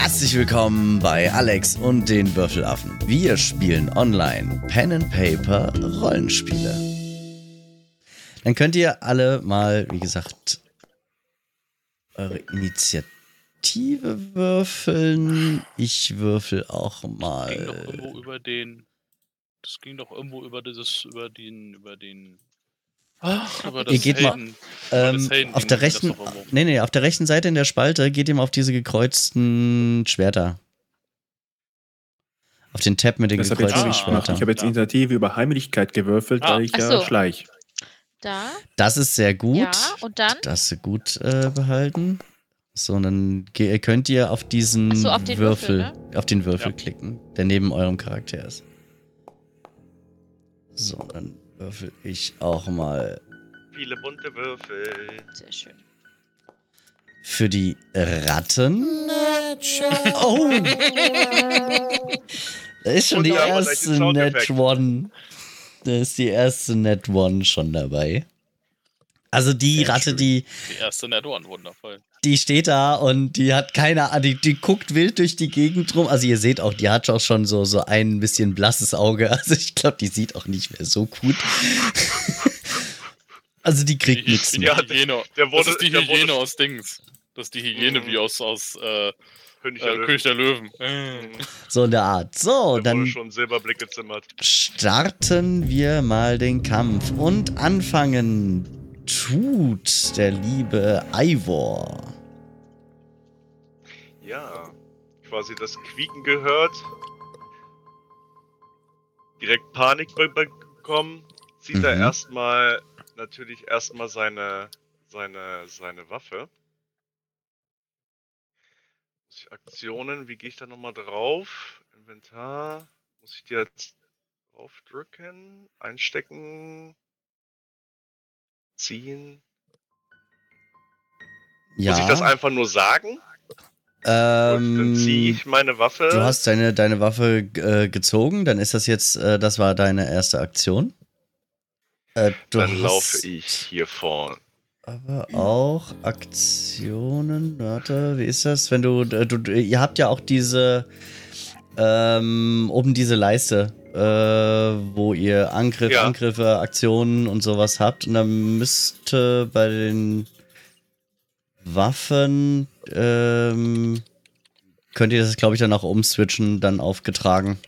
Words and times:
Herzlich 0.00 0.34
willkommen 0.34 0.98
bei 0.98 1.30
Alex 1.30 1.76
und 1.76 2.08
den 2.08 2.34
Würfelaffen. 2.34 2.98
Wir 3.06 3.36
spielen 3.36 3.90
online 3.98 4.62
Pen 4.66 4.92
and 4.92 5.10
Paper 5.10 5.70
Rollenspiele. 6.00 6.74
Dann 8.42 8.54
könnt 8.54 8.74
ihr 8.76 9.02
alle 9.02 9.42
mal, 9.42 9.86
wie 9.90 10.00
gesagt, 10.00 10.62
eure 12.14 12.38
Initiative 12.50 14.34
würfeln. 14.34 15.66
Ich 15.76 16.16
würfel 16.16 16.64
auch 16.68 17.02
mal. 17.02 17.54
Das 17.54 17.66
ging 17.66 17.66
doch 17.66 17.92
irgendwo 17.92 18.18
über 18.18 18.38
den. 18.38 18.86
Das 19.60 19.80
ging 19.82 19.96
doch 19.98 20.12
irgendwo 20.12 20.44
über 20.46 20.62
dieses, 20.62 21.04
über 21.04 21.28
den, 21.28 21.74
über 21.74 21.98
den. 21.98 22.38
Ach, 23.20 23.64
über 23.66 23.84
das 23.84 23.92
Ihr 23.94 24.00
geht 24.00 24.20
mal- 24.22 24.32
Helden, 24.32 24.48
über 24.48 25.12
das 25.12 25.30
Ähm, 25.30 25.54
auf 25.54 25.64
der 25.66 25.80
rechten, 25.82 26.14
nee, 26.50 26.64
nee, 26.64 26.80
auf 26.80 26.90
der 26.90 27.02
rechten 27.02 27.26
Seite 27.26 27.48
in 27.48 27.54
der 27.54 27.64
Spalte 27.64 28.10
geht 28.10 28.28
ihr 28.28 28.34
mal 28.34 28.42
auf 28.42 28.50
diese 28.50 28.72
gekreuzten 28.72 30.04
Schwerter. 30.06 30.58
Auf 32.72 32.80
den 32.80 32.96
Tab 32.96 33.18
mit 33.18 33.30
den 33.30 33.38
Das 33.38 33.48
ich, 33.50 33.56
gekreuzten 33.58 33.80
Ah, 33.80 33.82
gemacht. 33.84 34.00
Schwertern. 34.04 34.34
ich 34.36 34.40
habe 34.42 34.52
jetzt. 34.52 34.62
Initiative 34.62 35.12
über 35.14 35.36
Heimlichkeit 35.36 35.92
gewürfelt, 35.92 36.42
Ah. 36.44 36.54
weil 36.54 36.62
ich 36.62 36.72
ja 36.76 36.90
so. 36.90 37.02
schleich. 37.04 37.46
Da, 38.20 38.50
Das 38.76 38.96
ist 38.96 39.14
sehr 39.16 39.34
gut. 39.34 39.56
ja, 39.56 39.70
und 40.02 40.18
dann? 40.18 40.36
Das 40.42 40.70
ist 40.70 40.82
gut 40.82 41.16
äh, 41.22 41.50
behalten. 41.54 42.18
So, 42.74 42.94
und 42.94 43.02
dann 43.02 43.46
ge- 43.52 43.78
könnt 43.80 44.08
ihr 44.08 44.30
auf 44.30 44.44
diesen 44.44 44.94
so, 44.94 45.08
auf 45.10 45.22
Würfel, 45.26 45.38
Würfel, 45.38 45.92
auf 46.14 46.26
den 46.26 46.44
Würfel 46.44 46.70
Ja. 46.70 46.76
klicken, 46.76 47.18
der 47.36 47.44
neben 47.46 47.72
eurem 47.72 47.96
Charakter 47.96 48.44
ist. 48.46 48.62
So, 50.74 50.96
dann 51.12 51.34
würfel 51.60 51.92
ich 52.02 52.34
auch 52.40 52.66
mal 52.68 53.20
Viele 53.72 53.96
bunte 53.96 54.34
Würfel. 54.34 55.22
Sehr 55.32 55.52
schön. 55.52 55.74
für 57.22 57.48
die 57.48 57.76
Ratten. 57.94 58.86
Oh! 60.22 60.50
Da 62.82 62.92
ist 62.92 63.08
schon 63.10 63.22
die 63.22 63.30
erste 63.30 64.12
Net. 64.12 64.50
One. 64.50 65.10
Da 65.84 65.92
ist 65.92 66.18
die 66.18 66.28
erste 66.28 66.74
Net 66.76 67.08
One 67.08 67.44
schon 67.44 67.72
dabei. 67.72 68.26
Also 69.32 69.52
die 69.52 69.78
Sehr 69.78 69.88
Ratte, 69.90 70.02
schön. 70.10 70.16
die 70.16 70.44
Die 70.70 70.80
erste 70.80 71.08
Net 71.08 71.24
One, 71.24 71.44
wundervoll. 71.46 72.00
die 72.24 72.36
steht 72.36 72.66
da 72.66 72.96
und 72.96 73.34
die 73.34 73.54
hat 73.54 73.74
keine 73.74 74.10
Ahnung, 74.10 74.22
die, 74.22 74.34
die 74.34 74.54
guckt 74.54 74.92
wild 74.94 75.20
durch 75.20 75.36
die 75.36 75.48
Gegend 75.48 75.94
rum. 75.94 76.08
Also 76.08 76.26
ihr 76.26 76.36
seht 76.36 76.60
auch, 76.60 76.74
die 76.74 76.88
hat 76.88 77.08
auch 77.08 77.20
schon 77.20 77.46
so, 77.46 77.64
so 77.64 77.84
ein 77.84 78.18
bisschen 78.20 78.54
blasses 78.56 78.92
Auge. 78.92 79.30
Also 79.40 79.54
ich 79.54 79.74
glaube, 79.76 79.98
die 80.00 80.08
sieht 80.08 80.34
auch 80.34 80.46
nicht 80.46 80.76
mehr 80.76 80.84
so 80.84 81.06
gut. 81.06 81.36
also 83.62 83.84
die 83.84 83.98
kriegt 83.98 84.26
Die, 84.26 84.32
nichts 84.32 84.50
die 84.52 84.58
mehr. 84.60 84.74
Ja, 84.76 84.82
Hyäne. 84.82 85.22
der 85.36 85.44
das 85.46 85.52
wurde- 85.52 85.70
ist 85.70 85.80
die 85.80 85.90
der 85.90 86.06
wurde- 86.08 86.32
aus 86.34 86.56
Dings. 86.56 87.00
Das 87.34 87.46
ist 87.46 87.54
die 87.54 87.62
Hyäne 87.62 88.00
Mhm. 88.00 88.06
wie 88.06 88.18
aus, 88.18 88.40
aus 88.40 88.76
äh, 88.82 89.12
König 89.62 89.80
äh, 89.82 89.86
der 89.86 89.94
Löwen. 89.94 90.06
König 90.06 90.22
der 90.24 90.34
Löwen. 90.34 90.70
Mhm. 90.80 91.28
So 91.68 91.84
in 91.84 91.90
der 91.92 92.02
Art. 92.02 92.36
So, 92.38 92.50
wurde 92.50 92.82
dann 92.82 93.06
schon 93.06 93.30
Silberblick 93.30 93.78
gezimmert. 93.78 94.24
starten 94.40 95.68
wir 95.68 96.02
mal 96.02 96.36
den 96.38 96.62
Kampf. 96.64 97.10
Und 97.12 97.56
anfangen 97.58 98.66
tut 99.06 100.16
der 100.16 100.30
liebe 100.32 101.04
Ivor. 101.14 102.02
Ja, 104.20 104.72
quasi 105.28 105.54
das 105.56 105.76
Quieken 105.82 106.24
gehört. 106.24 106.74
Direkt 109.40 109.72
Panik 109.72 110.14
be 110.14 110.28
bekommen. 110.28 111.24
Zieht 111.58 111.82
er 111.82 111.96
Mhm. 111.96 111.98
erstmal 111.98 112.82
natürlich 113.16 113.66
erstmal 113.68 114.08
seine 114.08 114.70
seine 115.06 115.66
seine 115.68 116.08
Waffe. 116.10 116.48
Muss 119.26 119.38
ich 119.38 119.52
Aktionen, 119.52 120.28
wie 120.28 120.36
gehe 120.36 120.48
ich 120.50 120.56
da 120.56 120.66
nochmal 120.66 120.92
drauf? 120.92 121.82
Inventar. 121.96 122.88
Muss 123.20 123.34
ich 123.36 123.44
die 123.44 123.54
jetzt 123.54 123.96
draufdrücken? 124.52 125.68
Einstecken? 125.78 126.96
Ziehen? 128.80 129.42
Ja. 131.76 131.92
Muss 131.92 132.00
ich 132.00 132.06
das 132.06 132.22
einfach 132.22 132.50
nur 132.50 132.66
sagen? 132.66 133.20
Gut, 133.48 133.58
dann 134.06 134.96
ziehe 134.96 135.30
ähm, 135.30 135.36
ich 135.36 135.46
meine 135.46 135.78
Waffe. 135.78 136.08
du 136.10 136.22
hast 136.22 136.46
deine, 136.46 136.72
deine 136.72 137.00
Waffe 137.00 137.48
äh, 137.56 137.88
gezogen, 137.88 138.46
dann 138.46 138.58
ist 138.58 138.72
das 138.72 138.86
jetzt, 138.86 139.16
äh, 139.16 139.38
das 139.38 139.58
war 139.58 139.74
deine 139.74 140.10
erste 140.10 140.40
Aktion. 140.40 140.94
Äh, 142.14 142.32
du 142.48 142.58
dann 142.58 142.80
laufe 142.80 143.26
ich 143.26 143.46
hier 143.46 143.86
vorn. 143.86 144.38
Aber 144.82 145.26
auch 145.34 145.94
Aktionen, 146.02 147.58
warte, 147.58 148.16
wie 148.16 148.24
ist 148.24 148.46
das? 148.46 148.70
Wenn 148.70 148.80
du, 148.80 149.02
äh, 149.02 149.26
du, 149.26 149.52
ihr 149.52 149.80
habt 149.80 149.98
ja 149.98 150.08
auch 150.08 150.20
diese, 150.20 150.86
ähm, 151.76 152.70
oben 152.72 152.94
diese 152.94 153.14
Leiste, 153.14 153.74
äh, 153.94 154.94
wo 154.94 155.14
ihr 155.14 155.52
Angriff, 155.52 155.92
Ja. 155.92 156.04
Angriffe, 156.04 156.58
Aktionen 156.60 157.26
und 157.26 157.42
sowas 157.42 157.80
habt. 157.80 158.06
Und 158.06 158.14
dann 158.14 158.58
müsste 158.58 159.46
bei 159.52 159.68
den 159.68 160.26
Waffen, 161.64 162.68
ähm, 162.92 164.02
könnt 164.94 165.12
ihr 165.12 165.20
das, 165.22 165.36
glaube 165.36 165.54
ich, 165.54 165.60
dann 165.60 165.72
auch 165.72 165.82
umswitchen, 165.82 166.60
dann 166.60 166.80
aufgetragen. 166.80 167.58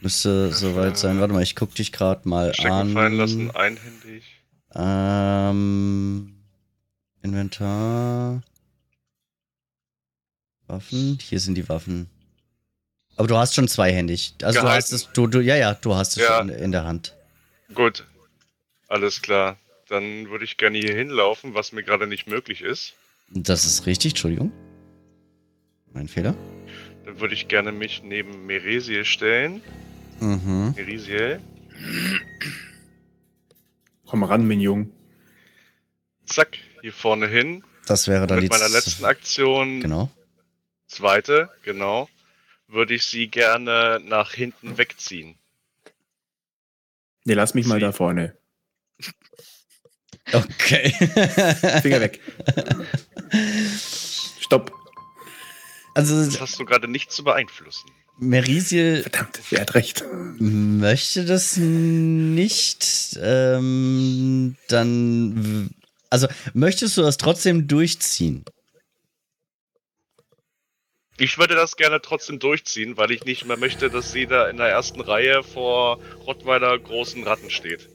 Müsste 0.00 0.52
soweit 0.52 0.96
sein. 0.96 1.20
Warte 1.20 1.34
mal, 1.34 1.42
ich 1.42 1.56
guck 1.56 1.74
dich 1.74 1.90
gerade 1.92 2.28
mal 2.28 2.54
Stecken 2.54 2.70
an. 2.72 2.92
fallen 2.92 3.14
lassen, 3.16 3.50
einhändig. 3.50 4.24
Ähm, 4.74 6.34
Inventar. 7.22 8.42
Waffen. 10.68 11.18
Hier 11.20 11.40
sind 11.40 11.54
die 11.56 11.68
Waffen. 11.68 12.08
Aber 13.16 13.26
du 13.26 13.36
hast 13.36 13.54
schon 13.54 13.66
zweihändig. 13.68 14.34
Also 14.42 14.60
du 14.60 14.64
Gehalten. 14.66 14.82
hast 14.84 14.92
es, 14.92 15.08
du, 15.12 15.26
du, 15.26 15.40
ja, 15.40 15.56
ja, 15.56 15.74
du 15.74 15.94
hast 15.94 16.16
es 16.16 16.22
Ja. 16.22 16.38
schon 16.38 16.48
in 16.50 16.70
der 16.72 16.84
Hand. 16.84 17.14
Gut. 17.74 18.04
Alles 18.86 19.22
klar. 19.22 19.56
Dann 19.88 20.28
würde 20.30 20.44
ich 20.44 20.56
gerne 20.56 20.78
hier 20.78 20.94
hinlaufen, 20.94 21.54
was 21.54 21.72
mir 21.72 21.82
gerade 21.82 22.06
nicht 22.06 22.26
möglich 22.26 22.60
ist. 22.62 22.92
Das 23.30 23.64
ist 23.64 23.86
richtig, 23.86 24.12
Entschuldigung. 24.12 24.52
Mein 25.92 26.08
Fehler. 26.08 26.34
Dann 27.04 27.18
würde 27.20 27.34
ich 27.34 27.48
gerne 27.48 27.72
mich 27.72 28.02
neben 28.02 28.46
Meresiel 28.46 29.04
stellen. 29.04 29.62
Mhm. 30.20 30.74
Merisiel. 30.76 31.40
Komm 34.06 34.22
ran, 34.24 34.46
Mignon. 34.46 34.90
Zack, 36.26 36.58
hier 36.82 36.92
vorne 36.92 37.26
hin. 37.26 37.64
Das 37.86 38.08
wäre 38.08 38.26
dann 38.26 38.40
Mit 38.40 38.44
die 38.52 38.56
meiner 38.58 38.68
letzten 38.68 39.04
Aktion, 39.04 39.80
Genau. 39.80 40.10
Zweite, 40.88 41.48
genau, 41.62 42.08
würde 42.66 42.94
ich 42.94 43.04
sie 43.06 43.28
gerne 43.28 44.00
nach 44.04 44.32
hinten 44.32 44.76
wegziehen. 44.78 45.36
Nee, 47.24 47.34
lass 47.34 47.54
mich 47.54 47.66
mal 47.66 47.74
Sie- 47.76 47.80
da 47.82 47.92
vorne. 47.92 48.36
Okay. 50.30 50.90
Finger 51.80 52.02
weg. 52.02 52.20
Stopp. 54.40 54.72
Also 55.94 56.22
Das 56.24 56.38
hast 56.40 56.58
du 56.58 56.66
gerade 56.66 56.86
nicht 56.86 57.10
zu 57.10 57.24
beeinflussen. 57.24 57.90
Merisiel 58.18 59.02
Verdammt, 59.02 59.40
er 59.50 59.60
hat 59.62 59.74
recht. 59.74 60.04
möchte 60.38 61.24
das 61.24 61.56
nicht. 61.56 63.18
Ähm, 63.22 64.56
dann. 64.68 65.66
w- 65.66 65.70
Also, 66.10 66.28
möchtest 66.52 66.96
du 66.98 67.02
das 67.02 67.16
trotzdem 67.16 67.66
durchziehen? 67.66 68.44
Ich 71.20 71.36
würde 71.36 71.56
das 71.56 71.76
gerne 71.76 72.00
trotzdem 72.00 72.38
durchziehen, 72.38 72.96
weil 72.96 73.10
ich 73.10 73.24
nicht 73.24 73.44
mehr 73.44 73.56
möchte, 73.56 73.90
dass 73.90 74.12
sie 74.12 74.26
da 74.26 74.48
in 74.48 74.56
der 74.56 74.68
ersten 74.68 75.00
Reihe 75.00 75.42
vor 75.42 75.98
Rottweiler 76.24 76.78
großen 76.78 77.24
Ratten 77.24 77.50
steht. 77.50 77.88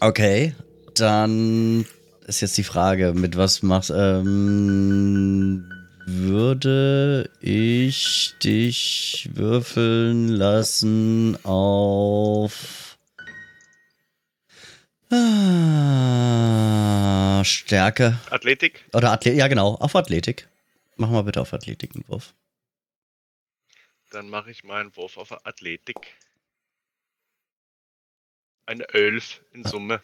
Okay, 0.00 0.56
dann 0.94 1.86
ist 2.26 2.40
jetzt 2.40 2.58
die 2.58 2.64
Frage, 2.64 3.12
mit 3.14 3.36
was 3.36 3.62
machst 3.62 3.92
ähm, 3.94 5.64
würde 6.06 7.30
ich 7.40 8.34
dich 8.42 9.30
würfeln 9.32 10.26
lassen 10.26 11.38
auf 11.44 12.98
ah, 15.12 15.34
Stärke 17.44 18.18
Athletik? 18.28 18.86
oder 18.92 19.12
Athletik? 19.12 19.38
Ja, 19.38 19.46
genau, 19.46 19.76
auf 19.76 19.94
Athletik. 19.94 20.48
Mach 20.96 21.10
mal 21.10 21.22
bitte 21.22 21.40
auf 21.40 21.54
Athletik 21.54 21.94
einen 21.94 22.08
Wurf. 22.08 22.34
Dann 24.10 24.28
mache 24.28 24.50
ich 24.50 24.64
meinen 24.64 24.94
Wurf 24.96 25.16
auf 25.16 25.46
Athletik. 25.46 25.96
Eine 28.66 28.88
11 28.92 29.40
in 29.52 29.64
Summe. 29.64 30.00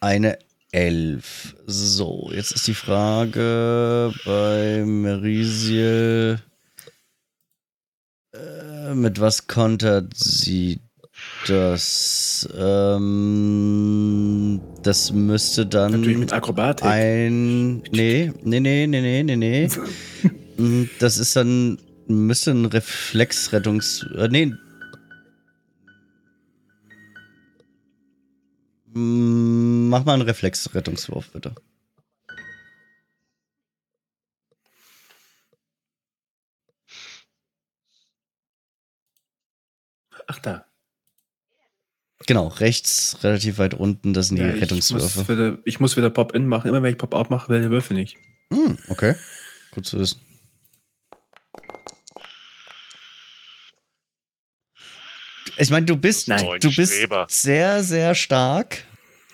Eine 0.00 0.38
Elf. 0.72 1.54
So, 1.66 2.30
jetzt 2.32 2.52
ist 2.52 2.66
die 2.66 2.74
Frage 2.74 4.12
bei 4.24 4.82
Merisiel. 4.84 6.40
Äh, 8.34 8.94
mit 8.94 9.20
was 9.20 9.46
kontert 9.46 10.16
sie 10.16 10.80
das, 11.46 12.48
ähm, 12.56 14.60
das 14.82 15.12
müsste 15.12 15.66
dann 15.66 15.92
Natürlich 15.92 16.18
mit 16.18 16.32
Akrobatik. 16.32 16.86
ein, 16.86 17.82
nee, 17.92 18.32
nee, 18.42 18.60
nee, 18.60 18.86
nee, 18.86 19.00
nee, 19.00 19.22
nee, 19.22 19.36
nee. 19.36 19.68
Das 20.98 21.18
ist 21.18 21.36
dann, 21.36 21.78
müsste 22.08 22.50
ein 22.52 22.64
Reflexrettungs, 22.66 24.04
äh, 24.16 24.28
nee. 24.28 24.52
Mm, 28.94 29.88
Mach 29.88 30.04
mal 30.04 30.14
einen 30.14 30.22
Reflexrettungswurf, 30.22 31.30
bitte. 31.32 31.54
Ach 40.26 40.38
da. 40.40 40.66
Genau, 42.26 42.46
rechts, 42.48 43.18
relativ 43.24 43.58
weit 43.58 43.74
unten, 43.74 44.14
das 44.14 44.28
sind 44.28 44.36
die 44.36 44.42
Ja, 44.42 44.54
ich, 44.54 44.62
Rettungswürfe. 44.62 45.18
muss 45.20 45.28
wieder, 45.28 45.58
ich 45.64 45.80
muss 45.80 45.96
wieder 45.96 46.10
Pop-In 46.10 46.46
machen. 46.46 46.68
Immer 46.68 46.82
wenn 46.82 46.92
ich 46.92 46.98
Pop-Out 46.98 47.30
mache, 47.30 47.48
will 47.48 47.60
der 47.60 47.70
Würfel 47.70 47.96
nicht. 47.96 48.16
Hm, 48.52 48.78
okay. 48.88 49.16
Gut 49.72 49.86
zu 49.86 49.98
wissen. 49.98 50.20
Ich 55.58 55.70
meine, 55.70 55.86
du 55.86 55.96
bist, 55.96 56.28
Nein. 56.28 56.58
du 56.60 56.74
bist 56.74 56.94
sehr, 57.28 57.82
sehr 57.84 58.14
stark, 58.14 58.84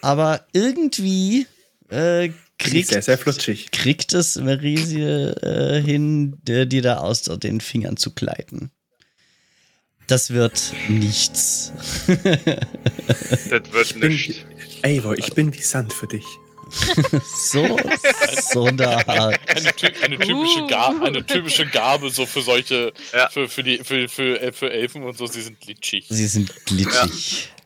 aber 0.01 0.47
irgendwie 0.53 1.47
äh, 1.91 2.29
Krieg 2.29 2.37
kriegt, 2.59 2.89
sehr, 2.89 3.03
sehr 3.03 3.19
flutschig. 3.19 3.71
kriegt 3.71 4.13
es 4.13 4.37
Merisie 4.37 5.03
äh, 5.03 5.81
hin, 5.83 6.37
dir, 6.43 6.67
dir 6.67 6.83
da 6.83 6.99
aus 6.99 7.23
den 7.23 7.61
Fingern 7.61 7.97
zu 7.97 8.13
gleiten. 8.15 8.71
Das 10.09 10.31
wird 10.31 10.73
nichts. 10.89 11.73
Das 12.07 13.51
wird 13.51 14.01
bin- 14.01 14.09
nicht. 14.13 14.47
Eivor, 14.83 15.17
ich 15.19 15.35
bin 15.35 15.53
wie 15.55 15.61
Sand 15.63 15.93
für 15.93 16.07
dich. 16.07 16.25
so, 17.25 17.79
so 18.53 18.71
da. 18.71 18.99
Eine, 18.99 19.73
ty 19.75 19.87
eine, 20.03 20.19
typische. 20.19 20.67
Gabe, 20.67 21.07
eine 21.07 21.25
typische 21.27 21.67
Gabe 21.67 22.11
so 22.11 22.27
für 22.27 22.43
solche, 22.43 22.93
Ja. 23.13 23.29
für, 23.29 23.49
für, 23.49 23.63
die, 23.63 23.79
für, 23.79 24.09
für, 24.09 24.41
äh, 24.41 24.53
für 24.53 24.71
Elfen 24.71 25.03
und 25.03 25.17
so, 25.17 25.27
sie 25.27 25.43
sind 25.43 25.61
glitschig. 25.61 26.07
Sie 26.09 26.27
sind 26.27 26.53
glitschig. 26.67 27.51
Sind 27.51 27.58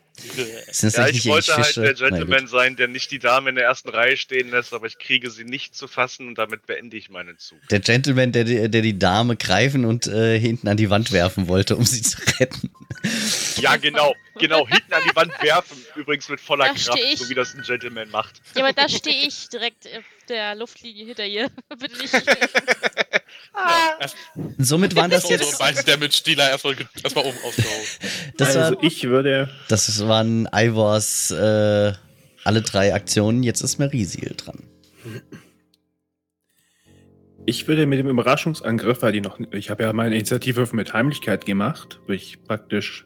das 0.67 0.95
Ja, 0.95 1.07
ich 1.07 1.25
wollte 1.25 1.55
halt 1.55 1.65
Fische? 1.67 1.81
der. 1.81 1.93
Gentleman 1.93 2.47
sein, 2.47 2.75
der 2.75 2.87
nicht 2.87 3.11
die 3.11 3.19
Dame 3.19 3.49
in 3.49 3.55
der 3.55 3.65
ersten 3.65 3.89
Reihe 3.89 4.17
stehen 4.17 4.49
lässt, 4.49 4.73
aber 4.73 4.87
ich 4.87 4.97
kriege 4.97 5.29
sie 5.29 5.43
nicht 5.43 5.75
zu 5.75 5.87
fassen 5.87 6.27
und 6.27 6.37
damit 6.37 6.65
beende 6.65 6.97
ich 6.97 7.09
meinen 7.09 7.37
Zug. 7.37 7.57
Der 7.69 7.79
Gentleman, 7.79 8.31
der, 8.31 8.43
die- 8.43 8.69
der 8.69 8.81
die 8.81 8.97
Dame 8.97 9.35
greifen 9.35 9.85
und 9.85 10.07
äh, 10.07 10.39
hinten 10.39 10.67
an 10.67 10.77
die 10.77 10.89
Wand 10.89 11.11
werfen 11.11 11.47
wollte, 11.47 11.75
um 11.75 11.85
sie 11.85 12.01
zu 12.01 12.17
retten. 12.39 12.71
Ja, 13.57 13.75
genau, 13.77 14.15
genau, 14.39 14.67
hinten 14.69 14.93
an 14.93 15.01
die 15.09 15.15
Wand 15.15 15.33
werfen, 15.41 15.77
übrigens 15.95 16.29
mit 16.29 16.39
voller 16.39 16.65
Da 16.67 16.73
Kraft, 16.73 17.17
so 17.17 17.29
wie 17.29 17.33
das 17.35 17.53
ein 17.53 17.61
Gentleman 17.63 18.09
macht. 18.09 18.41
Ja, 18.55 18.63
aber 18.63 18.73
da 18.73 18.87
stehe 18.89 19.27
ich 19.27 19.49
direkt 19.49 19.85
auf 19.87 20.03
der 20.29 20.55
Luftlinie 20.55 21.05
hinter 21.07 21.25
ihr. 21.25 21.49
Bitte 21.77 21.97
nicht. 21.97 22.13
Somit 24.57 24.95
waren 24.95 25.11
das 25.11 25.29
jetzt, 25.29 25.59
beiden 25.59 25.85
Damage-Dealer 25.85 26.49
erstmal, 26.49 26.75
erstmal 27.03 27.25
oben 27.25 27.37
aufgehauen. 27.45 27.81
das, 28.37 28.55
also 28.55 28.75
war, 28.75 28.83
ich 28.83 29.03
würde, 29.03 29.49
das 29.67 30.07
waren 30.07 30.47
Ivors 30.51 31.31
äh, 31.31 31.93
alle 32.43 32.61
drei 32.61 32.93
Aktionen. 32.93 33.43
Jetzt 33.43 33.61
ist 33.61 33.77
Merisil 33.77 34.33
dran. 34.35 34.63
ich 37.45 37.67
würde 37.67 37.85
mit 37.85 37.99
dem 37.99 38.07
Überraschungsangriff, 38.07 39.01
weil 39.01 39.11
die 39.11 39.21
noch, 39.21 39.39
ich 39.51 39.69
habe 39.69 39.83
ja 39.83 39.93
meine 39.93 40.15
Initiativwürfe 40.15 40.75
mit 40.75 40.93
Heimlichkeit 40.93 41.45
gemacht, 41.45 41.99
würde 42.07 42.15
ich 42.15 42.43
praktisch 42.43 43.05